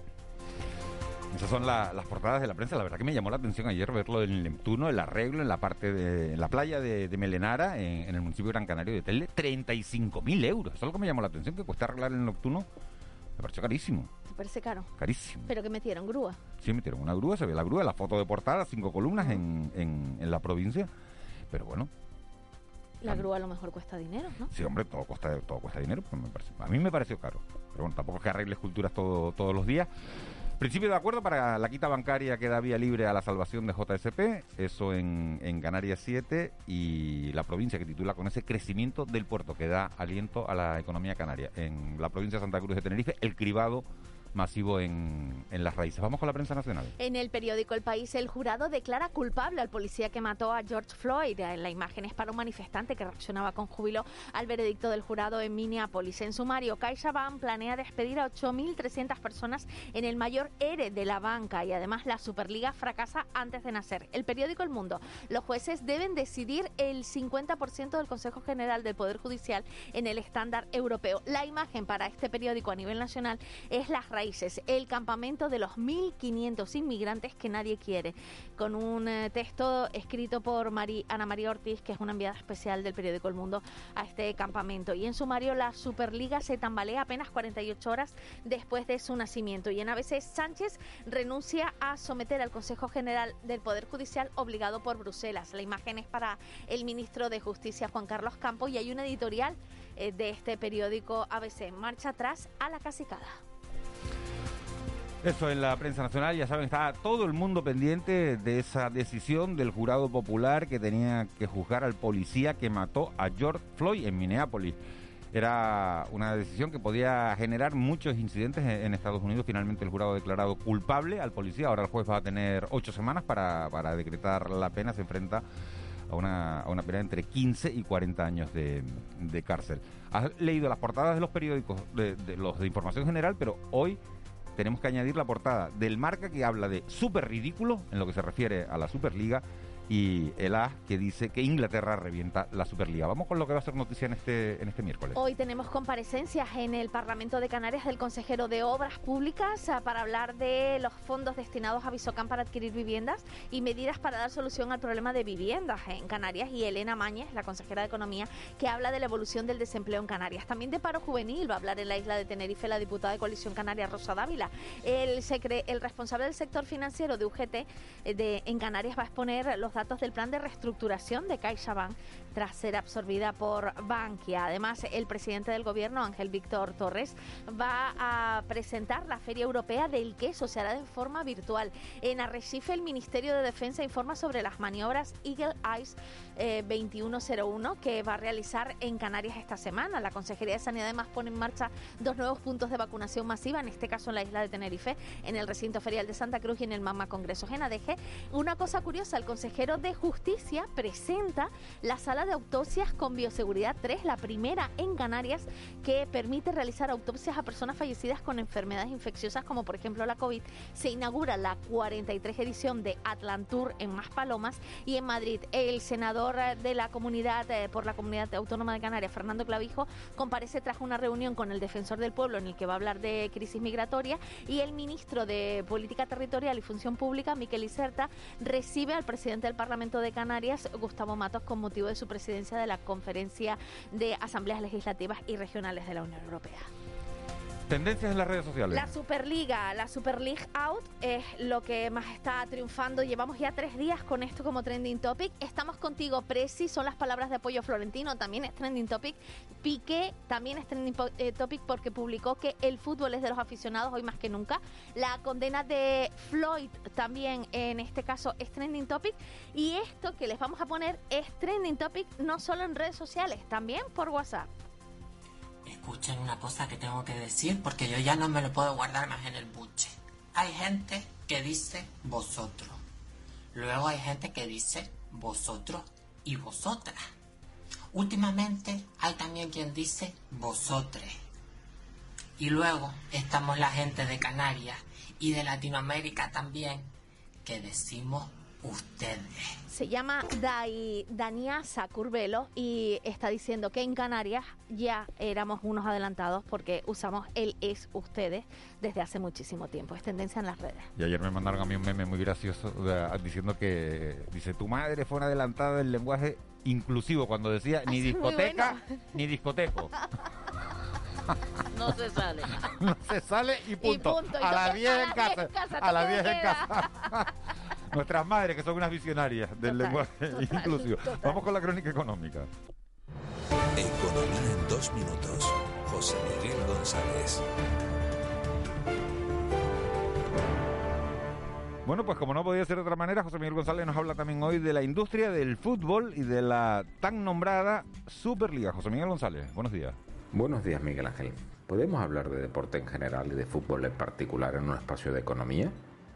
Esas 1.37 1.51
son 1.51 1.67
la- 1.67 1.93
las 1.93 2.07
portadas 2.07 2.41
de 2.41 2.47
la 2.47 2.55
prensa. 2.55 2.77
La 2.77 2.83
verdad 2.83 2.97
que 2.99 3.05
me 3.05 3.13
llamó 3.13 3.29
la 3.31 3.37
atención 3.37 3.69
ayer 3.69 3.93
verlo 3.93 4.23
en 4.23 4.31
el 4.31 4.43
Neptuno, 4.43 4.89
el 4.89 4.99
arreglo 4.99 5.43
en 5.43 5.49
la 5.49 5.59
parte 5.59 5.93
de 5.93 6.33
en 6.35 6.41
la 6.41 6.49
playa 6.49 6.81
de, 6.81 7.09
de 7.09 7.17
Melenara, 7.19 7.79
en, 7.79 8.09
en 8.09 8.15
el 8.15 8.21
municipio 8.23 8.47
de 8.47 8.53
Gran 8.53 8.67
Canario 8.67 8.95
de 8.95 9.03
Telde. 9.03 9.29
35.000 9.37 10.45
euros. 10.47 10.75
Eso 10.75 10.87
es 10.87 10.89
lo 10.89 10.93
que 10.93 10.99
me 10.99 11.07
llamó 11.07 11.21
la 11.21 11.29
atención, 11.29 11.55
que 11.55 11.63
cuesta 11.65 11.85
arreglar 11.85 12.13
el 12.13 12.25
Neptuno. 12.25 12.61
Me 13.37 13.43
pareció 13.43 13.61
carísimo, 13.63 14.09
Me 14.31 14.35
parece 14.37 14.63
caro. 14.63 14.83
carísimo. 14.99 15.45
Pero 15.47 15.63
que 15.63 15.69
metieron 15.69 16.07
grúa. 16.07 16.35
Sí, 16.63 16.73
metieron 16.73 17.03
una 17.03 17.13
grúa, 17.15 17.37
se 17.37 17.45
ve 17.45 17.55
la 17.55 17.63
grúa, 17.65 17.85
la 17.85 17.93
foto 17.93 18.19
de 18.19 18.25
portada, 18.25 18.65
cinco 18.65 18.91
columnas 18.91 19.31
en, 19.31 19.71
en, 19.75 20.17
en 20.19 20.31
la 20.31 20.39
provincia. 20.39 20.89
Pero 21.51 21.67
bueno, 21.67 21.87
La 23.03 23.15
grúa 23.15 23.37
a 23.37 23.41
lo 23.41 23.47
mejor 23.47 23.71
cuesta 23.73 23.99
dinero, 23.99 24.31
¿no? 24.41 24.49
sí, 24.53 24.65
hombre, 24.65 24.87
todo 24.87 25.05
cuesta, 25.05 25.39
todo 25.43 25.59
cuesta 25.61 25.81
dinero. 25.81 26.01
pues 26.01 26.21
me 26.21 26.31
parece- 26.31 26.51
a 26.59 26.67
mí 26.67 26.79
me 26.79 26.91
pareció 26.91 27.19
caro. 27.19 27.41
Pero 27.73 27.83
bueno, 27.85 27.95
tampoco 27.95 28.17
es 28.17 28.25
que 28.25 28.31
arregle 28.31 28.55
esculturas 28.55 28.91
todo, 28.95 29.33
todos 29.33 29.55
los 29.55 29.67
días. 29.67 29.87
Principio 30.59 30.89
de 30.89 30.95
acuerdo 30.95 31.23
para 31.23 31.59
la 31.59 31.69
quita 31.69 31.87
bancaria 31.87 32.39
que 32.39 32.49
da 32.49 32.61
vía 32.61 32.79
libre 32.79 33.07
a 33.07 33.13
la 33.13 33.21
salvación 33.21 33.67
de 33.67 33.75
JSP, 33.75 34.43
eso 34.57 34.95
en, 34.95 35.39
en 35.43 35.61
Canarias 35.61 36.01
7 36.03 36.51
y 36.67 37.31
la 37.35 37.43
provincia 37.43 37.79
que 37.79 37.85
titula 37.85 38.15
con 38.15 38.27
ese 38.27 38.43
crecimiento 38.43 39.05
del 39.05 39.27
puerto 39.27 39.53
que 39.53 39.69
da 39.69 39.91
aliento 39.99 40.49
a 40.49 40.55
la 40.55 40.81
economía 40.81 41.15
canaria. 41.15 41.51
En 41.57 42.01
la 42.01 42.09
provincia 42.09 42.39
de 42.39 42.45
Santa 42.45 42.59
Cruz 42.61 42.75
de 42.75 42.81
Tenerife, 42.81 43.17
el 43.21 43.37
cribado 43.37 43.85
masivo 44.37 44.79
en, 44.81 45.45
en 45.51 45.65
las 45.65 45.75
raíces. 45.75 46.01
Vamos 46.01 46.21
con 46.21 46.27
la 46.27 46.33
prensa 46.33 46.55
nacional. 46.55 46.85
En 46.99 47.17
el 47.17 47.31
periódico 47.31 47.75
El 47.75 47.83
País, 47.83 48.15
el 48.15 48.29
jurado 48.29 48.69
declara 48.69 49.09
culpable 49.09 49.61
al 49.61 49.69
policía 49.69 50.11
que 50.11 50.21
mató 50.21 50.53
a 50.53 50.63
George 50.63 50.91
Floyd. 50.95 51.41
En 51.41 51.63
la 51.63 51.71
imagen 51.71 52.05
es 52.05 52.15
para 52.15 52.31
un 52.31 52.37
manifestante 52.37 52.95
que 52.95 53.05
reaccionaba 53.05 53.53
con 53.53 53.67
júbilo 53.67 54.05
al 54.33 54.47
veredicto 54.47 54.91
del 54.91 55.01
jurado 55.01 55.41
en 55.41 55.55
Minneapolis. 55.55 56.21
En 56.21 56.33
sumario, 56.33 56.77
CaixaBank 56.77 57.41
planea 57.41 57.77
despedir 57.77 58.21
a 58.21 58.31
8.300 58.31 59.19
personas 59.19 59.67
en 59.95 60.05
el 60.05 60.17
mayor 60.17 60.51
ERE 60.61 60.91
de 60.91 61.05
la 61.05 61.19
banca 61.19 61.65
y 61.65 61.73
además 61.73 62.07
la 62.07 62.19
Superliga 62.19 62.73
fracasa 62.73 63.27
antes 63.35 63.65
de 63.65 63.73
nacer. 63.73 64.09
El 64.13 64.25
periódico 64.25 64.63
El 64.63 64.69
Mundo. 64.69 65.01
Los 65.31 65.45
jueces 65.45 65.87
deben 65.87 66.15
decidir 66.15 66.71
el 66.77 67.05
50% 67.05 67.97
del 67.97 68.07
Consejo 68.07 68.43
General 68.43 68.83
del 68.83 68.95
Poder 68.95 69.17
Judicial 69.17 69.65
en 69.95 70.07
el 70.07 70.19
estándar 70.19 70.69
europeo. 70.73 71.23
La 71.25 71.47
imagen 71.47 71.87
para 71.87 72.07
este 72.07 72.29
periódico 72.29 72.71
a 72.71 72.77
nivel 72.77 72.99
nacional 72.99 73.39
es 73.71 73.89
las 73.89 74.09
raíces, 74.11 74.26
el 74.67 74.87
campamento 74.89 75.49
de 75.49 75.59
los 75.59 75.73
1.500 75.77 76.75
inmigrantes 76.75 77.35
que 77.35 77.49
nadie 77.49 77.77
quiere, 77.77 78.15
con 78.57 78.75
un 78.75 79.07
eh, 79.07 79.31
texto 79.31 79.89
escrito 79.93 80.41
por 80.41 80.73
Ana 81.09 81.27
María 81.27 81.51
Ortiz, 81.51 81.81
que 81.81 81.93
es 81.93 82.01
una 82.01 82.13
enviada 82.13 82.37
especial 82.37 82.83
del 82.83 82.93
periódico 82.93 83.29
El 83.29 83.35
Mundo 83.35 83.63
a 83.95 84.05
este 84.05 84.35
campamento. 84.35 84.95
Y 84.95 85.07
en 85.07 85.15
sumario, 85.15 85.55
la 85.55 85.73
Superliga 85.73 86.41
se 86.41 86.59
tambalea 86.59 87.03
apenas 87.03 87.31
48 87.31 87.91
horas 87.91 88.15
después 88.45 88.87
de 88.87 88.99
su 88.99 89.15
nacimiento. 89.15 89.71
Y 89.71 89.81
en 89.81 89.89
ABC, 89.89 90.21
Sánchez 90.21 90.81
renuncia 91.07 91.75
a 91.79 91.97
someter 91.97 92.43
al 92.43 92.51
Consejo 92.51 92.89
General 92.89 93.35
del 93.45 93.61
Poder 93.61 93.87
Judicial 93.87 94.31
obligado 94.35 94.83
por 94.83 94.97
Bruselas. 94.97 95.53
La 95.53 95.63
imagen 95.63 95.99
es 95.99 96.07
para 96.07 96.39
el 96.67 96.85
ministro 96.85 97.31
de 97.31 97.39
Justicia, 97.39 97.89
Juan 97.89 98.07
Carlos 98.07 98.37
Campo, 98.37 98.67
y 98.67 98.79
hay 98.79 98.91
una 98.91 99.07
editorial 99.07 99.55
eh, 99.97 100.13
de 100.13 100.31
este 100.31 100.59
periódico 100.59 101.27
ABC, 101.31 101.73
Marcha 101.73 102.11
atrás 102.11 102.49
a 102.59 102.69
la 102.69 102.81
casicada. 102.81 103.27
Eso 105.25 105.51
en 105.51 105.61
la 105.61 105.77
prensa 105.77 106.03
nacional, 106.03 106.37
ya 106.37 106.47
saben, 106.47 106.67
está 106.67 106.93
todo 106.93 107.25
el 107.25 107.33
mundo 107.33 107.65
pendiente 107.65 108.37
de 108.37 108.61
esa 108.61 108.91
decisión 108.91 109.57
del 109.57 109.71
jurado 109.71 110.09
popular 110.09 110.69
que 110.69 110.79
tenía 110.79 111.27
que 111.39 111.47
juzgar 111.47 111.83
al 111.83 111.95
policía 111.95 112.55
que 112.55 112.71
mató 112.71 113.13
a 113.19 113.31
George 113.31 113.65
Floyd 113.77 114.07
en 114.07 114.17
Minneapolis. 114.19 114.75
Era 115.33 116.07
una 116.13 116.37
decisión 116.37 116.71
que 116.71 116.79
podía 116.79 117.35
generar 117.37 117.75
muchos 117.75 118.17
incidentes 118.17 118.65
en, 118.65 118.95
Estados 118.95 119.23
Unidos. 119.23 119.45
Finalmente 119.45 119.85
el 119.85 119.91
jurado 119.91 120.13
ha 120.13 120.15
declarado 120.15 120.55
culpable 120.55 121.21
al 121.21 121.33
policía. 121.33 121.69
Ahora 121.69 121.83
el 121.83 121.89
juez 121.89 122.09
va 122.09 122.19
a 122.19 122.23
tener 122.23 122.67
ocho 122.71 122.93
semanas 122.93 123.25
para, 123.25 123.69
para 123.71 123.97
decretar 123.97 124.49
la 124.51 124.71
pena. 124.71 124.93
Se 124.93 125.01
enfrenta 125.01 125.43
a 126.09 126.15
una, 126.15 126.61
a 126.61 126.71
una 126.71 126.83
pena 126.83 127.01
entre 127.01 127.25
15 127.25 127.73
y 127.73 127.83
40 127.83 128.25
años 128.25 128.55
de, 128.55 128.83
de 129.21 129.43
cárcel. 129.43 129.81
Has 130.13 130.31
leído 130.41 130.69
las 130.69 130.79
portadas 130.79 131.17
de 131.17 131.21
los 131.21 131.31
periódicos, 131.31 131.83
de 131.95 132.17
los 132.37 132.59
de 132.59 132.67
información 132.69 133.05
general, 133.05 133.35
pero 133.37 133.59
hoy 133.73 133.99
tenemos 134.57 134.81
que 134.81 134.89
añadir 134.89 135.17
la 135.17 135.25
portada 135.25 135.71
del 135.79 135.99
marca 135.99 136.31
que 136.31 136.45
habla 136.45 136.69
de 136.69 136.83
súper 136.87 137.29
ridículo 137.29 137.81
en 137.93 137.99
lo 137.99 138.07
que 138.07 138.13
se 138.13 138.23
refiere 138.23 138.65
a 138.65 138.79
la 138.79 138.89
Superliga 138.89 139.43
y 139.89 140.33
el 140.37 140.55
A 140.55 140.73
que 140.89 140.99
dice 140.99 141.29
que 141.29 141.43
Inglaterra 141.43 141.97
revienta 141.97 142.49
la 142.53 142.65
Superliga. 142.65 143.07
Vamos 143.07 143.27
con 143.29 143.39
lo 143.39 143.47
que 143.47 143.53
va 143.53 143.61
a 143.61 143.63
ser 143.63 143.75
noticia 143.75 144.07
en 144.07 144.15
este, 144.15 144.61
en 144.61 144.69
este 144.69 144.83
miércoles. 144.83 145.17
Hoy 145.17 145.35
tenemos 145.35 145.69
comparecencias 145.69 146.49
en 146.57 146.75
el 146.75 146.89
Parlamento 146.91 147.39
de 147.41 147.49
Canarias 147.49 147.85
del 147.85 147.99
consejero 147.99 148.49
de 148.49 148.63
Obras 148.65 148.99
Públicas 148.99 149.69
ah, 149.69 149.81
para 149.83 150.01
hablar 150.01 150.35
de 150.37 150.79
los 150.81 150.93
fondos 150.93 151.37
destinados 151.37 151.85
a 151.85 151.91
Visocam 151.91 152.27
para 152.29 152.43
adquirir 152.43 152.73
viviendas 152.73 153.25
y 153.51 153.61
medidas 153.61 153.99
para 153.99 154.19
dar 154.19 154.31
solución 154.31 154.73
al 154.73 154.81
problema 154.81 155.13
de 155.13 155.23
viviendas 155.23 155.81
en 155.89 156.09
Canarias 156.09 156.51
y 156.51 156.65
Elena 156.65 156.97
Mañez, 156.97 157.33
la 157.33 157.43
consejera 157.45 157.83
de 157.83 157.87
Economía, 157.89 158.27
que 158.59 158.67
habla 158.69 158.91
de 158.91 158.99
la 158.99 159.07
evolución 159.07 159.47
del 159.47 159.59
desempleo 159.59 160.01
en 160.01 160.07
Canarias. 160.07 160.47
También 160.47 160.71
de 160.71 160.81
paro 160.81 161.01
juvenil 161.01 161.49
va 161.49 161.55
a 161.55 161.59
hablar 161.59 161.79
en 161.79 161.89
la 161.89 161.97
isla 161.97 162.17
de 162.17 162.25
Tenerife 162.25 162.67
la 162.67 162.79
diputada 162.79 163.13
de 163.13 163.19
Coalición 163.19 163.55
Canaria 163.55 163.87
Rosa 163.87 164.15
Dávila. 164.15 164.51
El, 164.85 165.19
secre- 165.23 165.63
el 165.69 165.81
responsable 165.81 166.25
del 166.25 166.35
sector 166.35 166.65
financiero 166.65 167.17
de 167.17 167.25
UGT 167.25 167.55
eh, 167.55 168.15
de, 168.15 168.43
en 168.47 168.59
Canarias 168.59 168.99
va 168.99 169.03
a 169.03 169.07
exponer 169.07 169.59
los 169.59 169.76
datos 169.77 170.01
del 170.01 170.11
plan 170.11 170.31
de 170.31 170.39
reestructuración 170.41 171.29
de 171.29 171.39
CaixaBank 171.39 171.95
tras 172.37 172.55
ser 172.55 172.77
absorbida 172.77 173.33
por 173.33 173.73
Bankia. 173.85 174.45
Además, 174.45 174.85
el 174.93 175.07
presidente 175.07 175.53
del 175.53 175.63
gobierno, 175.65 176.05
Ángel 176.05 176.29
Víctor 176.29 176.75
Torres, 176.75 177.17
va 177.59 177.95
a 177.99 178.43
presentar 178.43 179.07
la 179.07 179.19
Feria 179.19 179.45
Europea 179.45 179.89
del 179.89 180.15
Queso. 180.17 180.47
Se 180.47 180.61
hará 180.61 180.75
de 180.75 180.85
forma 180.85 181.25
virtual. 181.25 181.73
En 182.03 182.21
Arrecife, 182.21 182.75
el 182.75 182.83
Ministerio 182.83 183.35
de 183.35 183.41
Defensa 183.41 183.83
informa 183.83 184.17
sobre 184.17 184.43
las 184.43 184.61
maniobras 184.61 185.15
Eagle 185.25 185.55
Eyes 185.65 185.97
eh, 186.37 186.63
2101 186.69 187.81
que 187.81 188.03
va 188.03 188.15
a 188.15 188.17
realizar 188.19 188.77
en 188.81 188.99
Canarias 188.99 189.39
esta 189.39 189.57
semana. 189.57 189.99
La 190.01 190.11
Consejería 190.11 190.57
de 190.57 190.61
Sanidad 190.61 190.89
además 190.89 191.07
pone 191.07 191.31
en 191.31 191.39
marcha 191.39 191.71
dos 192.01 192.19
nuevos 192.19 192.39
puntos 192.39 192.69
de 192.69 192.77
vacunación 192.77 193.27
masiva, 193.27 193.61
en 193.61 193.69
este 193.69 193.89
caso 193.89 194.11
en 194.11 194.17
la 194.17 194.23
isla 194.23 194.43
de 194.43 194.51
Tenerife, 194.51 194.95
en 195.25 195.37
el 195.37 195.49
recinto 195.49 195.81
ferial 195.81 196.07
de 196.07 196.13
Santa 196.13 196.39
Cruz 196.41 196.61
y 196.61 196.65
en 196.65 196.73
el 196.73 196.83
Mama 196.83 197.07
Congresos 197.07 197.51
en 197.51 197.63
ADG. 197.63 197.97
Una 198.33 198.57
cosa 198.57 198.83
curiosa, 198.83 199.17
el 199.17 199.25
consejero 199.25 199.79
de 199.79 199.95
Justicia 199.95 200.69
presenta 200.75 201.49
la 201.81 201.97
sala 201.97 202.26
de 202.27 202.33
autopsias 202.33 202.93
con 202.93 203.15
bioseguridad 203.15 203.77
3, 203.81 204.05
la 204.05 204.17
primera 204.17 204.71
en 204.77 204.97
Canarias 204.97 205.47
que 205.83 206.07
permite 206.11 206.53
realizar 206.53 206.91
autopsias 206.91 207.39
a 207.39 207.43
personas 207.43 207.77
fallecidas 207.77 208.21
con 208.21 208.39
enfermedades 208.39 208.91
infecciosas 208.91 209.45
como 209.45 209.65
por 209.65 209.77
ejemplo 209.77 210.05
la 210.05 210.17
COVID. 210.17 210.43
Se 210.75 210.91
inaugura 210.91 211.37
la 211.37 211.57
43 211.69 212.39
edición 212.41 212.83
de 212.83 212.99
Atlantur 213.05 213.75
en 213.79 213.91
Maspalomas 213.91 214.59
y 214.85 214.97
en 214.97 215.05
Madrid 215.05 215.41
el 215.53 215.81
senador 215.81 216.37
de 216.63 216.75
la 216.75 216.89
comunidad 216.89 217.51
eh, 217.51 217.69
por 217.69 217.87
la 217.87 217.95
comunidad 217.95 218.35
autónoma 218.35 218.75
de 218.75 218.81
Canarias, 218.81 219.13
Fernando 219.13 219.47
Clavijo, 219.47 219.87
comparece 220.17 220.61
tras 220.61 220.81
una 220.81 220.97
reunión 220.97 221.35
con 221.35 221.53
el 221.53 221.61
defensor 221.61 221.99
del 221.99 222.13
pueblo 222.13 222.39
en 222.39 222.49
el 222.49 222.57
que 222.57 222.67
va 222.67 222.75
a 222.75 222.77
hablar 222.77 223.01
de 223.01 223.31
crisis 223.33 223.63
migratoria 223.63 224.19
y 224.49 224.61
el 224.61 224.73
ministro 224.73 225.27
de 225.27 225.65
Política 225.69 226.07
Territorial 226.07 226.59
y 226.59 226.63
Función 226.63 226.97
Pública, 226.97 227.35
Miquel 227.35 227.65
Iserta, 227.65 228.11
recibe 228.41 228.95
al 228.95 229.05
presidente 229.05 229.47
del 229.47 229.57
Parlamento 229.57 230.01
de 230.01 230.11
Canarias, 230.11 230.69
Gustavo 230.81 231.15
Matos, 231.15 231.43
con 231.43 231.61
motivo 231.61 231.87
de 231.87 231.95
su 231.95 232.07
presidencia 232.17 232.57
de 232.57 232.67
la 232.67 232.79
Conferencia 232.79 233.59
de 233.93 234.15
Asambleas 234.15 234.63
Legislativas 234.63 235.19
y 235.27 235.37
Regionales 235.37 235.87
de 235.87 235.93
la 235.93 236.03
Unión 236.03 236.21
Europea. 236.25 236.86
Tendencias 237.69 238.13
en 238.13 238.19
las 238.19 238.29
redes 238.29 238.45
sociales. 238.45 238.77
La 238.77 238.87
Superliga, 238.87 239.75
la 239.75 239.89
Super 239.89 240.21
League 240.21 240.47
Out 240.55 240.85
es 241.01 241.25
lo 241.41 241.65
que 241.65 241.91
más 241.91 242.07
está 242.15 242.47
triunfando. 242.49 243.03
Llevamos 243.03 243.41
ya 243.41 243.51
tres 243.51 243.77
días 243.77 244.05
con 244.05 244.23
esto 244.23 244.45
como 244.45 244.63
trending 244.63 245.01
topic. 245.01 245.33
Estamos 245.41 245.77
contigo, 245.77 246.23
Presi, 246.23 246.69
son 246.69 246.85
las 246.85 246.95
palabras 246.95 247.29
de 247.29 247.37
apoyo 247.37 247.65
Florentino, 247.65 248.17
también 248.17 248.45
es 248.45 248.55
trending 248.55 248.87
topic. 248.87 249.17
Piqué 249.63 250.15
también 250.29 250.59
es 250.59 250.67
trending 250.69 250.95
eh, 251.19 251.33
topic 251.33 251.61
porque 251.67 251.91
publicó 251.91 252.37
que 252.37 252.55
el 252.61 252.79
fútbol 252.79 253.15
es 253.15 253.23
de 253.23 253.31
los 253.31 253.39
aficionados 253.39 253.93
hoy 253.93 254.05
más 254.05 254.17
que 254.17 254.29
nunca. 254.29 254.61
La 254.95 255.19
condena 255.25 255.65
de 255.65 256.13
Floyd 256.31 256.71
también 256.95 257.49
en 257.51 257.81
este 257.81 258.05
caso 258.05 258.37
es 258.39 258.53
trending 258.53 258.87
topic. 258.87 259.17
Y 259.55 259.73
esto 259.83 260.17
que 260.17 260.29
les 260.29 260.39
vamos 260.39 260.61
a 260.61 260.67
poner 260.67 261.01
es 261.11 261.27
trending 261.41 261.77
topic 261.77 262.07
no 262.21 262.39
solo 262.39 262.63
en 262.63 262.77
redes 262.77 262.95
sociales, 262.95 263.41
también 263.49 263.83
por 263.93 264.09
WhatsApp. 264.11 264.47
Escuchen 265.67 266.19
una 266.19 266.39
cosa 266.39 266.69
que 266.69 266.77
tengo 266.77 267.05
que 267.05 267.15
decir 267.15 267.63
porque 267.63 267.89
yo 267.89 267.99
ya 267.99 268.17
no 268.17 268.29
me 268.29 268.43
lo 268.43 268.53
puedo 268.53 268.75
guardar 268.75 269.09
más 269.09 269.25
en 269.27 269.35
el 269.35 269.45
buche. 269.45 269.89
Hay 270.35 270.53
gente 270.53 271.03
que 271.27 271.43
dice 271.43 271.85
vosotros. 272.05 272.71
Luego 273.55 273.89
hay 273.89 273.99
gente 273.99 274.33
que 274.33 274.47
dice 274.47 274.91
vosotros 275.13 275.83
y 276.25 276.37
vosotras. 276.37 276.99
Últimamente 277.93 278.85
hay 278.99 279.15
también 279.15 279.51
quien 279.51 279.73
dice 279.73 280.15
vosotres. 280.31 281.15
Y 282.39 282.51
luego 282.51 282.93
estamos 283.13 283.59
la 283.59 283.71
gente 283.71 284.05
de 284.05 284.19
Canarias 284.19 284.77
y 285.19 285.33
de 285.33 285.45
Latinoamérica 285.45 286.31
también 286.31 286.83
que 287.45 287.61
decimos 287.61 288.29
ustedes. 288.71 289.19
Se 289.69 289.89
llama 289.89 290.25
Dai, 290.41 291.05
Daniasa 291.11 291.87
Curvelo 291.89 292.49
y 292.55 292.99
está 293.05 293.29
diciendo 293.29 293.71
que 293.71 293.83
en 293.83 293.95
Canarias 293.95 294.45
ya 294.71 295.07
éramos 295.19 295.61
unos 295.63 295.85
adelantados 295.85 296.43
porque 296.49 296.83
usamos 296.87 297.27
el 297.35 297.57
es 297.61 297.89
ustedes 297.93 298.45
desde 298.81 299.03
hace 299.03 299.19
muchísimo 299.19 299.69
tiempo. 299.69 299.95
Es 299.95 300.03
tendencia 300.03 300.41
en 300.41 300.47
las 300.47 300.59
redes. 300.59 300.83
Y 300.99 301.05
ayer 301.05 301.21
me 301.21 301.31
mandaron 301.31 301.61
a 301.61 301.65
mí 301.67 301.75
un 301.75 301.83
meme 301.83 302.07
muy 302.07 302.19
gracioso 302.19 302.71
de- 302.71 303.19
diciendo 303.23 303.59
que, 303.59 304.25
dice, 304.33 304.55
tu 304.55 304.67
madre 304.67 305.05
fue 305.05 305.19
una 305.19 305.27
adelantada 305.27 305.77
del 305.77 305.93
lenguaje 305.93 306.39
inclusivo 306.65 307.27
cuando 307.29 307.51
decía 307.51 307.83
ni 307.87 308.01
discoteca 308.01 308.83
bueno. 308.89 309.03
ni 309.13 309.27
discoteco. 309.27 309.91
No 311.77 311.93
se 311.93 312.09
sale. 312.09 312.41
no 312.81 312.97
se 313.09 313.21
sale 313.21 313.59
y 313.67 313.75
punto. 313.77 314.15
punto. 314.21 314.39
Y 314.41 314.45
A 314.45 314.53
las 314.53 314.71
toque- 314.71 314.79
10 314.79 314.91
a 314.91 314.95
en 314.95 315.01
las 315.09 315.15
casa. 315.15 315.35
10 315.35 315.49
en 315.49 315.55
casa, 315.55 315.79
A 315.79 315.93
las 315.93 316.05
toque 316.05 316.17
de 316.17 316.23
10 316.23 316.35
en 316.37 316.43
casa. 316.43 316.91
Nuestras 317.95 318.27
madres, 318.27 318.57
que 318.57 318.63
son 318.63 318.77
unas 318.77 318.91
visionarias 318.91 319.51
del 319.61 319.73
Total, 319.73 319.79
lenguaje 319.79 320.27
total, 320.29 320.49
inclusivo. 320.53 320.97
total. 320.97 321.19
Vamos 321.23 321.43
con 321.43 321.55
la 321.55 321.61
crónica 321.61 321.91
económica. 321.91 322.41
Economía 323.77 324.53
en 324.61 324.69
dos 324.69 324.93
minutos. 324.95 325.53
José 325.87 326.17
Miguel 326.43 326.57
González. 326.67 327.41
Bueno, 331.87 332.05
pues 332.05 332.19
como 332.19 332.35
no 332.35 332.43
podía 332.43 332.65
ser 332.65 332.77
de 332.77 332.83
otra 332.83 332.97
manera, 332.97 333.23
José 333.23 333.39
Miguel 333.39 333.55
González 333.55 333.87
nos 333.87 333.97
habla 333.97 334.17
también 334.17 334.43
hoy 334.43 334.59
de 334.59 334.73
la 334.73 334.83
industria 334.83 335.31
del 335.31 335.57
fútbol 335.57 336.13
y 336.17 336.23
de 336.23 336.43
la 336.43 336.85
tan 337.01 337.25
nombrada 337.25 337.85
Superliga. 338.09 338.73
José 338.73 338.91
Miguel 338.91 339.09
González, 339.09 339.55
buenos 339.55 339.73
días. 339.73 339.95
Buenos 340.33 340.65
días, 340.65 340.83
Miguel 340.83 341.07
Ángel. 341.07 341.33
¿Podemos 341.69 342.01
hablar 342.03 342.29
de 342.29 342.41
deporte 342.43 342.79
en 342.79 342.87
general 342.89 343.29
y 343.31 343.37
de 343.37 343.47
fútbol 343.47 343.85
en 343.85 343.93
particular 343.93 344.57
en 344.57 344.69
un 344.69 344.75
espacio 344.75 345.13
de 345.13 345.21
economía? 345.21 345.71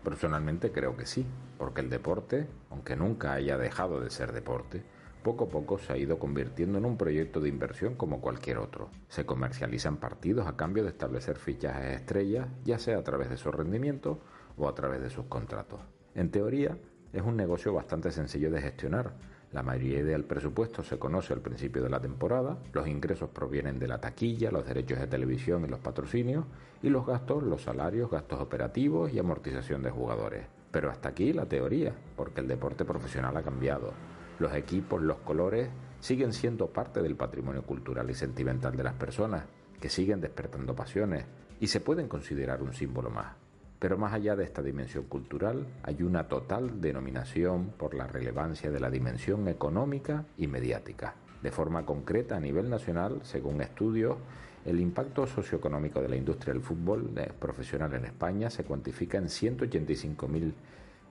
Personalmente 0.05 0.73
creo 0.73 0.97
que 0.97 1.07
sí, 1.07 1.27
porque 1.59 1.83
el 1.83 1.91
deporte, 1.91 2.47
aunque 2.71 2.97
nunca 2.97 3.33
haya 3.35 3.59
dejado 3.59 4.01
de 4.01 4.11
ser 4.11 4.33
deporte, 4.33 4.83
poco 5.23 5.45
a 5.45 5.49
poco 5.49 5.79
se 5.79 5.93
ha 5.93 5.99
ido 5.99 6.19
convirtiendo 6.19 6.79
en 6.79 6.87
un 6.87 6.97
proyecto 6.97 7.41
de 7.41 7.51
inversión 7.51 7.95
como 7.95 8.23
cualquier 8.23 8.59
otro. 8.59 8.89
Se 9.09 9.27
comercializan 9.27 9.99
partidos 9.99 10.47
a 10.47 10.57
cambio 10.57 10.83
de 10.83 10.89
establecer 10.89 11.37
fichajes 11.37 12.01
estrellas, 12.01 12.49
ya 12.65 12.79
sea 12.79 12.99
a 12.99 13.05
través 13.05 13.29
de 13.29 13.37
su 13.37 13.53
rendimiento 13.53 14.21
o 14.57 14.69
a 14.69 14.75
través 14.75 15.03
de 15.03 15.11
sus 15.11 15.27
contratos. 15.27 15.83
En 16.15 16.31
teoría, 16.31 16.79
es 17.13 17.23
un 17.23 17.37
negocio 17.37 17.75
bastante 17.75 18.11
sencillo 18.11 18.51
de 18.51 18.63
gestionar. 18.63 19.13
La 19.53 19.65
mayoría 19.65 20.05
del 20.05 20.25
presupuesto 20.25 20.85
se 20.85 20.99
conoce 20.99 21.33
al 21.33 21.41
principio 21.41 21.83
de 21.83 21.91
la 21.91 22.01
temporada, 22.01 22.59
los 22.73 22.87
ingresos 22.87 23.31
provienen 23.31 23.81
de 23.81 23.89
la 23.89 24.01
taquilla, 24.01 24.53
los 24.53 24.65
derechos 24.65 25.01
de 25.01 25.09
televisión 25.09 25.65
y 25.65 25.69
los 25.69 25.81
patrocinios, 25.81 26.45
y 26.83 26.89
los 26.89 27.05
gastos, 27.05 27.43
los 27.43 27.63
salarios, 27.63 28.11
gastos 28.11 28.41
operativos 28.41 29.13
y 29.13 29.19
amortización 29.19 29.83
de 29.83 29.91
jugadores. 29.91 30.47
Pero 30.71 30.89
hasta 30.89 31.09
aquí 31.09 31.33
la 31.33 31.47
teoría, 31.47 31.93
porque 32.17 32.41
el 32.41 32.47
deporte 32.47 32.85
profesional 32.85 33.37
ha 33.37 33.43
cambiado. 33.43 33.93
Los 34.39 34.55
equipos, 34.55 35.03
los 35.03 35.19
colores, 35.19 35.69
siguen 35.99 36.33
siendo 36.33 36.69
parte 36.69 37.03
del 37.03 37.17
patrimonio 37.17 37.63
cultural 37.63 38.09
y 38.09 38.15
sentimental 38.15 38.77
de 38.77 38.85
las 38.85 38.95
personas, 38.95 39.45
que 39.81 39.89
siguen 39.89 40.21
despertando 40.21 40.77
pasiones 40.77 41.25
y 41.59 41.67
se 41.67 41.81
pueden 41.81 42.07
considerar 42.07 42.63
un 42.63 42.73
símbolo 42.73 43.11
más. 43.11 43.35
Pero 43.81 43.97
más 43.97 44.13
allá 44.13 44.37
de 44.37 44.45
esta 44.45 44.63
dimensión 44.63 45.05
cultural, 45.05 45.67
hay 45.83 46.03
una 46.03 46.29
total 46.29 46.83
denominación 46.83 47.73
por 47.79 47.95
la 47.95 48.07
relevancia 48.07 48.71
de 48.71 48.79
la 48.79 48.91
dimensión 48.91 49.49
económica 49.49 50.27
y 50.37 50.47
mediática. 50.47 51.15
De 51.43 51.51
forma 51.51 51.87
concreta, 51.87 52.37
a 52.37 52.41
nivel 52.41 52.69
nacional, 52.69 53.21
según 53.23 53.63
estudios, 53.63 54.19
el 54.67 54.79
impacto 54.79 55.27
socioeconómico 55.27 56.03
de 56.03 56.11
la 56.11 56.17
industria 56.17 56.53
del 56.53 56.63
fútbol 56.63 57.11
eh, 57.17 57.33
profesional 57.39 57.95
en 57.95 58.05
España 58.05 58.51
se 58.51 58.65
cuantifica 58.65 59.17
en 59.17 59.25
185.000 59.25 60.53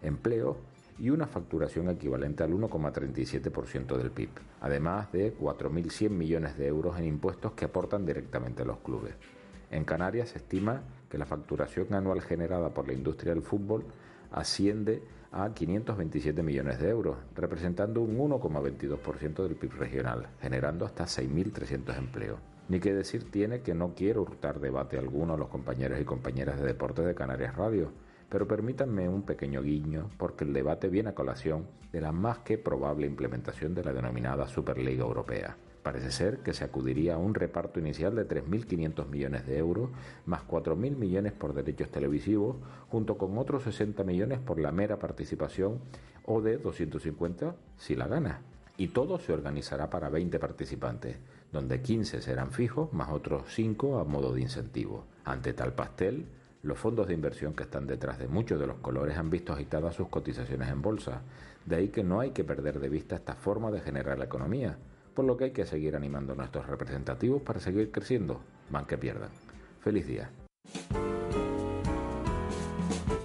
empleos 0.04 0.58
y 1.00 1.10
una 1.10 1.26
facturación 1.26 1.90
equivalente 1.90 2.44
al 2.44 2.52
1,37% 2.52 3.98
del 3.98 4.12
PIB, 4.12 4.30
además 4.62 5.12
de 5.12 5.36
4.100 5.36 6.12
millones 6.12 6.56
de 6.56 6.68
euros 6.68 7.00
en 7.00 7.06
impuestos 7.06 7.54
que 7.54 7.66
aportan 7.66 8.06
directamente 8.06 8.62
a 8.62 8.66
los 8.66 8.78
clubes. 8.78 9.16
En 9.72 9.84
Canarias 9.86 10.30
se 10.30 10.38
estima 10.38 10.84
que 11.10 11.18
la 11.18 11.26
facturación 11.26 11.94
anual 11.94 12.22
generada 12.22 12.70
por 12.70 12.88
la 12.88 12.94
industria 12.94 13.34
del 13.34 13.44
fútbol 13.44 13.86
asciende 14.32 15.02
a 15.32 15.54
527 15.54 16.42
millones 16.42 16.80
de 16.80 16.90
euros, 16.90 17.18
representando 17.36 18.02
un 18.02 18.18
1,22% 18.18 19.44
del 19.44 19.56
PIB 19.56 19.74
regional, 19.74 20.28
generando 20.42 20.86
hasta 20.86 21.06
6.300 21.06 21.98
empleos. 21.98 22.40
Ni 22.68 22.80
que 22.80 22.94
decir 22.94 23.30
tiene 23.30 23.62
que 23.62 23.74
no 23.74 23.94
quiero 23.96 24.22
hurtar 24.22 24.60
debate 24.60 24.98
alguno 24.98 25.34
a 25.34 25.38
los 25.38 25.50
compañeros 25.50 26.00
y 26.00 26.06
compañeras 26.06 26.60
de 26.60 26.66
deportes 26.66 27.06
de 27.06 27.16
Canarias 27.16 27.56
Radio, 27.56 27.92
pero 28.30 28.48
permítanme 28.48 29.10
un 29.10 29.24
pequeño 29.24 29.62
guiño 29.62 30.10
porque 30.18 30.46
el 30.46 30.54
debate 30.54 30.88
viene 30.88 31.10
a 31.10 31.16
colación 31.16 31.66
de 31.92 32.02
la 32.02 32.12
más 32.12 32.40
que 32.40 32.58
probable 32.58 33.08
implementación 33.08 33.74
de 33.74 33.84
la 33.84 33.94
denominada 33.94 34.48
Superliga 34.48 35.04
Europea. 35.04 35.58
Parece 35.82 36.12
ser 36.12 36.40
que 36.40 36.54
se 36.54 36.66
acudiría 36.66 37.16
a 37.16 37.18
un 37.18 37.34
reparto 37.34 37.80
inicial 37.80 38.14
de 38.16 38.28
3.500 38.28 39.08
millones 39.08 39.48
de 39.48 39.58
euros, 39.58 39.90
más 40.26 40.42
4.000 40.48 40.96
millones 40.98 41.32
por 41.34 41.54
derechos 41.54 41.90
televisivos, 41.90 42.58
junto 42.90 43.18
con 43.18 43.38
otros 43.38 43.64
60 43.64 44.04
millones 44.04 44.40
por 44.40 44.60
la 44.60 44.72
mera 44.72 45.00
participación 45.00 45.80
o 46.26 46.42
de 46.42 46.58
250 46.58 47.56
si 47.78 47.96
la 47.96 48.08
gana. 48.08 48.42
Y 48.78 48.90
todo 48.90 49.20
se 49.20 49.34
organizará 49.34 49.90
para 49.90 50.10
20 50.10 50.38
participantes, 50.38 51.18
donde 51.52 51.82
15 51.82 52.22
serán 52.22 52.52
fijos, 52.52 52.94
más 52.94 53.10
otros 53.10 53.44
5 53.48 54.00
a 54.00 54.04
modo 54.04 54.34
de 54.34 54.42
incentivo. 54.42 55.06
Ante 55.26 55.54
tal 55.54 55.74
pastel, 55.74 56.26
los 56.62 56.78
fondos 56.78 57.08
de 57.08 57.14
inversión 57.14 57.54
que 57.54 57.64
están 57.64 57.88
detrás 57.88 58.20
de 58.20 58.28
muchos 58.28 58.60
de 58.60 58.68
los 58.68 58.80
colores 58.80 59.18
han 59.18 59.30
visto 59.30 59.54
agitadas 59.54 59.96
sus 59.96 60.10
cotizaciones 60.10 60.70
en 60.70 60.82
bolsa. 60.82 61.22
De 61.66 61.78
ahí 61.78 61.90
que 61.90 62.04
no 62.04 62.20
hay 62.20 62.32
que 62.32 62.44
perder 62.44 62.80
de 62.80 62.90
vista 62.90 63.16
esta 63.16 63.36
forma 63.36 63.72
de 63.72 63.80
generar 63.80 64.18
la 64.18 64.26
economía, 64.26 64.78
por 65.14 65.26
lo 65.26 65.38
que 65.38 65.46
hay 65.46 65.52
que 65.52 65.66
seguir 65.66 65.96
animando 65.96 66.34
a 66.34 66.36
nuestros 66.36 66.68
representativos 66.68 67.42
para 67.42 67.60
seguir 67.60 67.92
creciendo, 67.92 68.42
van 68.70 68.86
que 68.86 68.98
pierdan. 68.98 69.30
Feliz 69.82 70.08
día. 70.08 70.30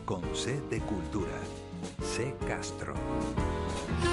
Con 0.05 0.23
C 0.35 0.61
de 0.71 0.81
Cultura. 0.81 1.33
C 2.03 2.35
Castro. 2.47 2.95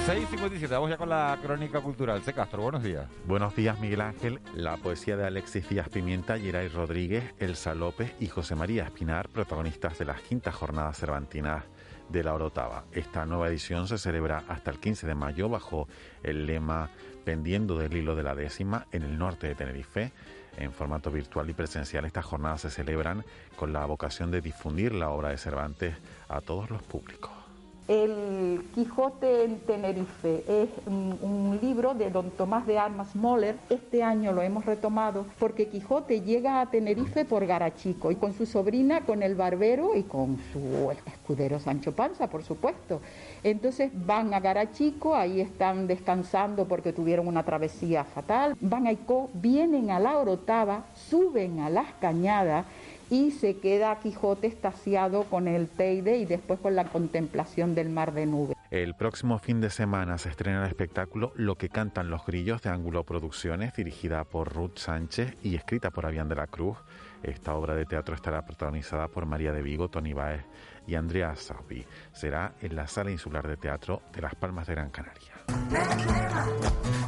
6.57, 0.05 0.69
vamos 0.69 0.89
ya 0.89 0.97
con 0.97 1.09
la 1.09 1.37
crónica 1.41 1.79
cultural. 1.79 2.21
C. 2.23 2.33
Castro, 2.33 2.63
buenos 2.63 2.83
días. 2.83 3.07
Buenos 3.25 3.55
días, 3.55 3.79
Miguel 3.79 4.01
Ángel. 4.01 4.39
La 4.55 4.77
poesía 4.77 5.15
de 5.15 5.25
Alexis 5.25 5.69
Díaz 5.69 5.89
Pimienta, 5.89 6.37
Geray 6.37 6.67
Rodríguez, 6.67 7.23
Elsa 7.39 7.75
López 7.75 8.13
y 8.19 8.27
José 8.27 8.55
María 8.55 8.83
Espinar, 8.83 9.29
protagonistas 9.29 9.99
de 9.99 10.05
las 10.05 10.21
quintas 10.21 10.55
jornadas 10.55 10.97
cervantinas 10.97 11.65
de 12.09 12.23
la 12.23 12.33
Orotava. 12.33 12.85
Esta 12.91 13.25
nueva 13.25 13.47
edición 13.47 13.87
se 13.87 13.97
celebra 13.97 14.43
hasta 14.47 14.71
el 14.71 14.79
15 14.79 15.07
de 15.07 15.15
mayo 15.15 15.49
bajo 15.49 15.87
el 16.23 16.45
lema 16.45 16.89
Pendiendo 17.23 17.77
del 17.77 17.95
hilo 17.95 18.15
de 18.15 18.23
la 18.23 18.33
décima 18.33 18.87
en 18.91 19.03
el 19.03 19.17
norte 19.17 19.47
de 19.47 19.55
Tenerife. 19.55 20.11
En 20.57 20.73
formato 20.73 21.11
virtual 21.11 21.49
y 21.49 21.53
presencial, 21.53 22.05
estas 22.05 22.25
jornadas 22.25 22.61
se 22.61 22.71
celebran 22.71 23.23
con 23.55 23.71
la 23.71 23.85
vocación 23.85 24.31
de 24.31 24.41
difundir 24.41 24.93
la 24.93 25.11
obra 25.11 25.29
de 25.29 25.37
Cervantes 25.37 25.95
a 26.27 26.41
todos 26.41 26.69
los 26.69 26.81
públicos. 26.81 27.40
El 27.87 28.63
Quijote 28.75 29.43
en 29.43 29.59
Tenerife 29.59 30.43
es 30.47 30.69
un, 30.85 31.59
libro 31.61 31.93
de 31.93 32.09
don 32.09 32.31
Tomás 32.31 32.65
de 32.65 32.77
Armas 32.79 33.15
Moller. 33.15 33.55
Este 33.69 34.03
año 34.03 34.31
lo 34.31 34.41
hemos 34.41 34.65
retomado 34.65 35.25
porque 35.39 35.67
Quijote 35.67 36.21
llega 36.21 36.61
a 36.61 36.69
Tenerife 36.69 37.25
por 37.25 37.45
Garachico 37.45 38.11
y 38.11 38.15
con 38.15 38.33
su 38.33 38.45
sobrina, 38.45 39.01
con 39.01 39.21
el 39.21 39.35
barbero 39.35 39.95
y 39.95 40.03
con 40.03 40.37
su 40.51 40.91
escudero 41.05 41.59
Sancho 41.59 41.93
Panza, 41.93 42.27
por 42.27 42.43
supuesto. 42.43 43.01
Entonces 43.43 43.91
van 43.93 44.33
a 44.33 44.39
Garachico, 44.39 45.15
ahí 45.15 45.41
están 45.41 45.87
descansando 45.87 46.65
porque 46.65 46.93
tuvieron 46.93 47.27
una 47.27 47.43
travesía 47.43 48.03
fatal. 48.03 48.55
Van 48.61 48.87
a 48.87 48.91
Icó, 48.91 49.29
vienen 49.33 49.91
a 49.91 49.99
la 49.99 50.17
Orotava, 50.17 50.85
suben 50.95 51.59
a 51.59 51.69
las 51.69 51.87
cañadas 51.99 52.65
y 53.11 53.31
se 53.31 53.57
queda 53.57 53.99
Quijote 53.99 54.47
estaciado 54.47 55.25
con 55.25 55.49
el 55.49 55.67
Teide 55.67 56.17
y 56.17 56.25
después 56.25 56.59
con 56.61 56.75
la 56.75 56.85
contemplación 56.85 57.75
del 57.75 57.89
mar 57.89 58.13
de 58.13 58.25
nubes. 58.25 58.55
El 58.71 58.95
próximo 58.95 59.37
fin 59.37 59.59
de 59.59 59.69
semana 59.69 60.17
se 60.17 60.29
estrena 60.29 60.61
el 60.61 60.69
espectáculo 60.69 61.33
Lo 61.35 61.57
que 61.57 61.67
cantan 61.67 62.09
los 62.09 62.25
grillos 62.25 62.61
de 62.61 62.69
Ángulo 62.69 63.03
Producciones, 63.03 63.75
dirigida 63.75 64.23
por 64.23 64.53
Ruth 64.53 64.77
Sánchez 64.77 65.35
y 65.43 65.55
escrita 65.55 65.91
por 65.91 66.05
Avian 66.05 66.29
de 66.29 66.35
la 66.35 66.47
Cruz. 66.47 66.77
Esta 67.21 67.53
obra 67.53 67.75
de 67.75 67.85
teatro 67.85 68.15
estará 68.15 68.45
protagonizada 68.45 69.09
por 69.09 69.25
María 69.25 69.51
de 69.51 69.61
Vigo, 69.61 69.89
Tony 69.89 70.13
Baez 70.13 70.45
y 70.87 70.95
Andrea 70.95 71.35
Saubi. 71.35 71.85
Será 72.13 72.53
en 72.61 72.77
la 72.77 72.87
Sala 72.87 73.11
Insular 73.11 73.45
de 73.45 73.57
Teatro 73.57 74.01
de 74.13 74.21
Las 74.21 74.35
Palmas 74.35 74.67
de 74.67 74.75
Gran 74.75 74.89
Canaria. 74.89 75.33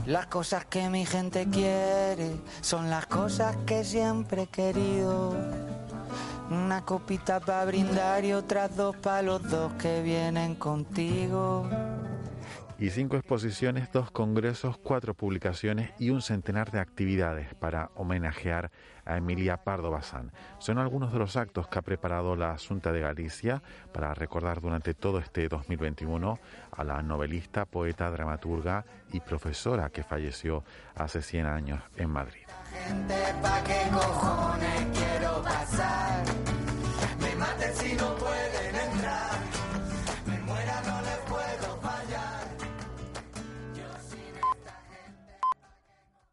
Las 0.06 0.28
cosas 0.28 0.66
que 0.66 0.90
mi 0.90 1.06
gente 1.06 1.48
quiere 1.50 2.36
son 2.60 2.90
las 2.90 3.06
cosas 3.06 3.56
que 3.66 3.86
siempre 3.86 4.44
he 4.44 4.48
querido. 4.48 5.73
Una 6.54 6.86
copita 6.86 7.40
para 7.40 7.66
brindar 7.66 8.24
y 8.24 8.34
otras 8.34 8.76
dos 8.78 8.96
para 8.98 9.24
los 9.24 9.50
dos 9.50 9.74
que 9.74 10.04
vienen 10.04 10.54
contigo. 10.54 11.68
y 12.78 12.90
cinco 12.92 13.18
exposiciones, 13.18 13.92
dos 13.92 14.12
congresos, 14.12 14.78
cuatro 14.78 15.16
publicaciones 15.16 15.92
y 15.98 16.12
un 16.12 16.22
centenar 16.22 16.70
de 16.70 16.80
actividades 16.80 17.56
para 17.56 17.90
homenajear 17.96 18.72
a 19.04 19.18
Emilia 19.18 19.64
Pardo 19.64 19.90
Bazán. 19.90 20.32
Son 20.60 20.78
algunos 20.78 21.12
de 21.12 21.20
los 21.20 21.38
actos 21.38 21.68
que 21.68 21.80
ha 21.80 21.82
preparado 21.82 22.36
la 22.36 22.56
Junta 22.58 22.92
de 22.92 23.00
Galicia 23.00 23.64
para 23.92 24.14
recordar 24.14 24.62
durante 24.62 24.94
todo 24.94 25.18
este 25.18 25.48
2021 25.48 26.40
a 26.72 26.84
la 26.84 27.02
novelista, 27.02 27.66
poeta, 27.66 28.12
dramaturga 28.12 28.86
y 29.12 29.22
profesora 29.22 29.90
que 29.90 30.04
falleció 30.04 30.64
hace 30.94 31.24
100 31.24 31.46
años 31.48 31.82
en 31.96 32.10
Madrid. 32.12 32.46
¿Pa' 33.42 33.64
qué 33.64 33.90
cojones 33.92 34.82
quiero 34.94 35.42
pasar? 35.44 36.24
Me 37.20 37.36
maten 37.36 37.76
si 37.76 37.94
no 37.94 38.16
puedo 38.16 38.43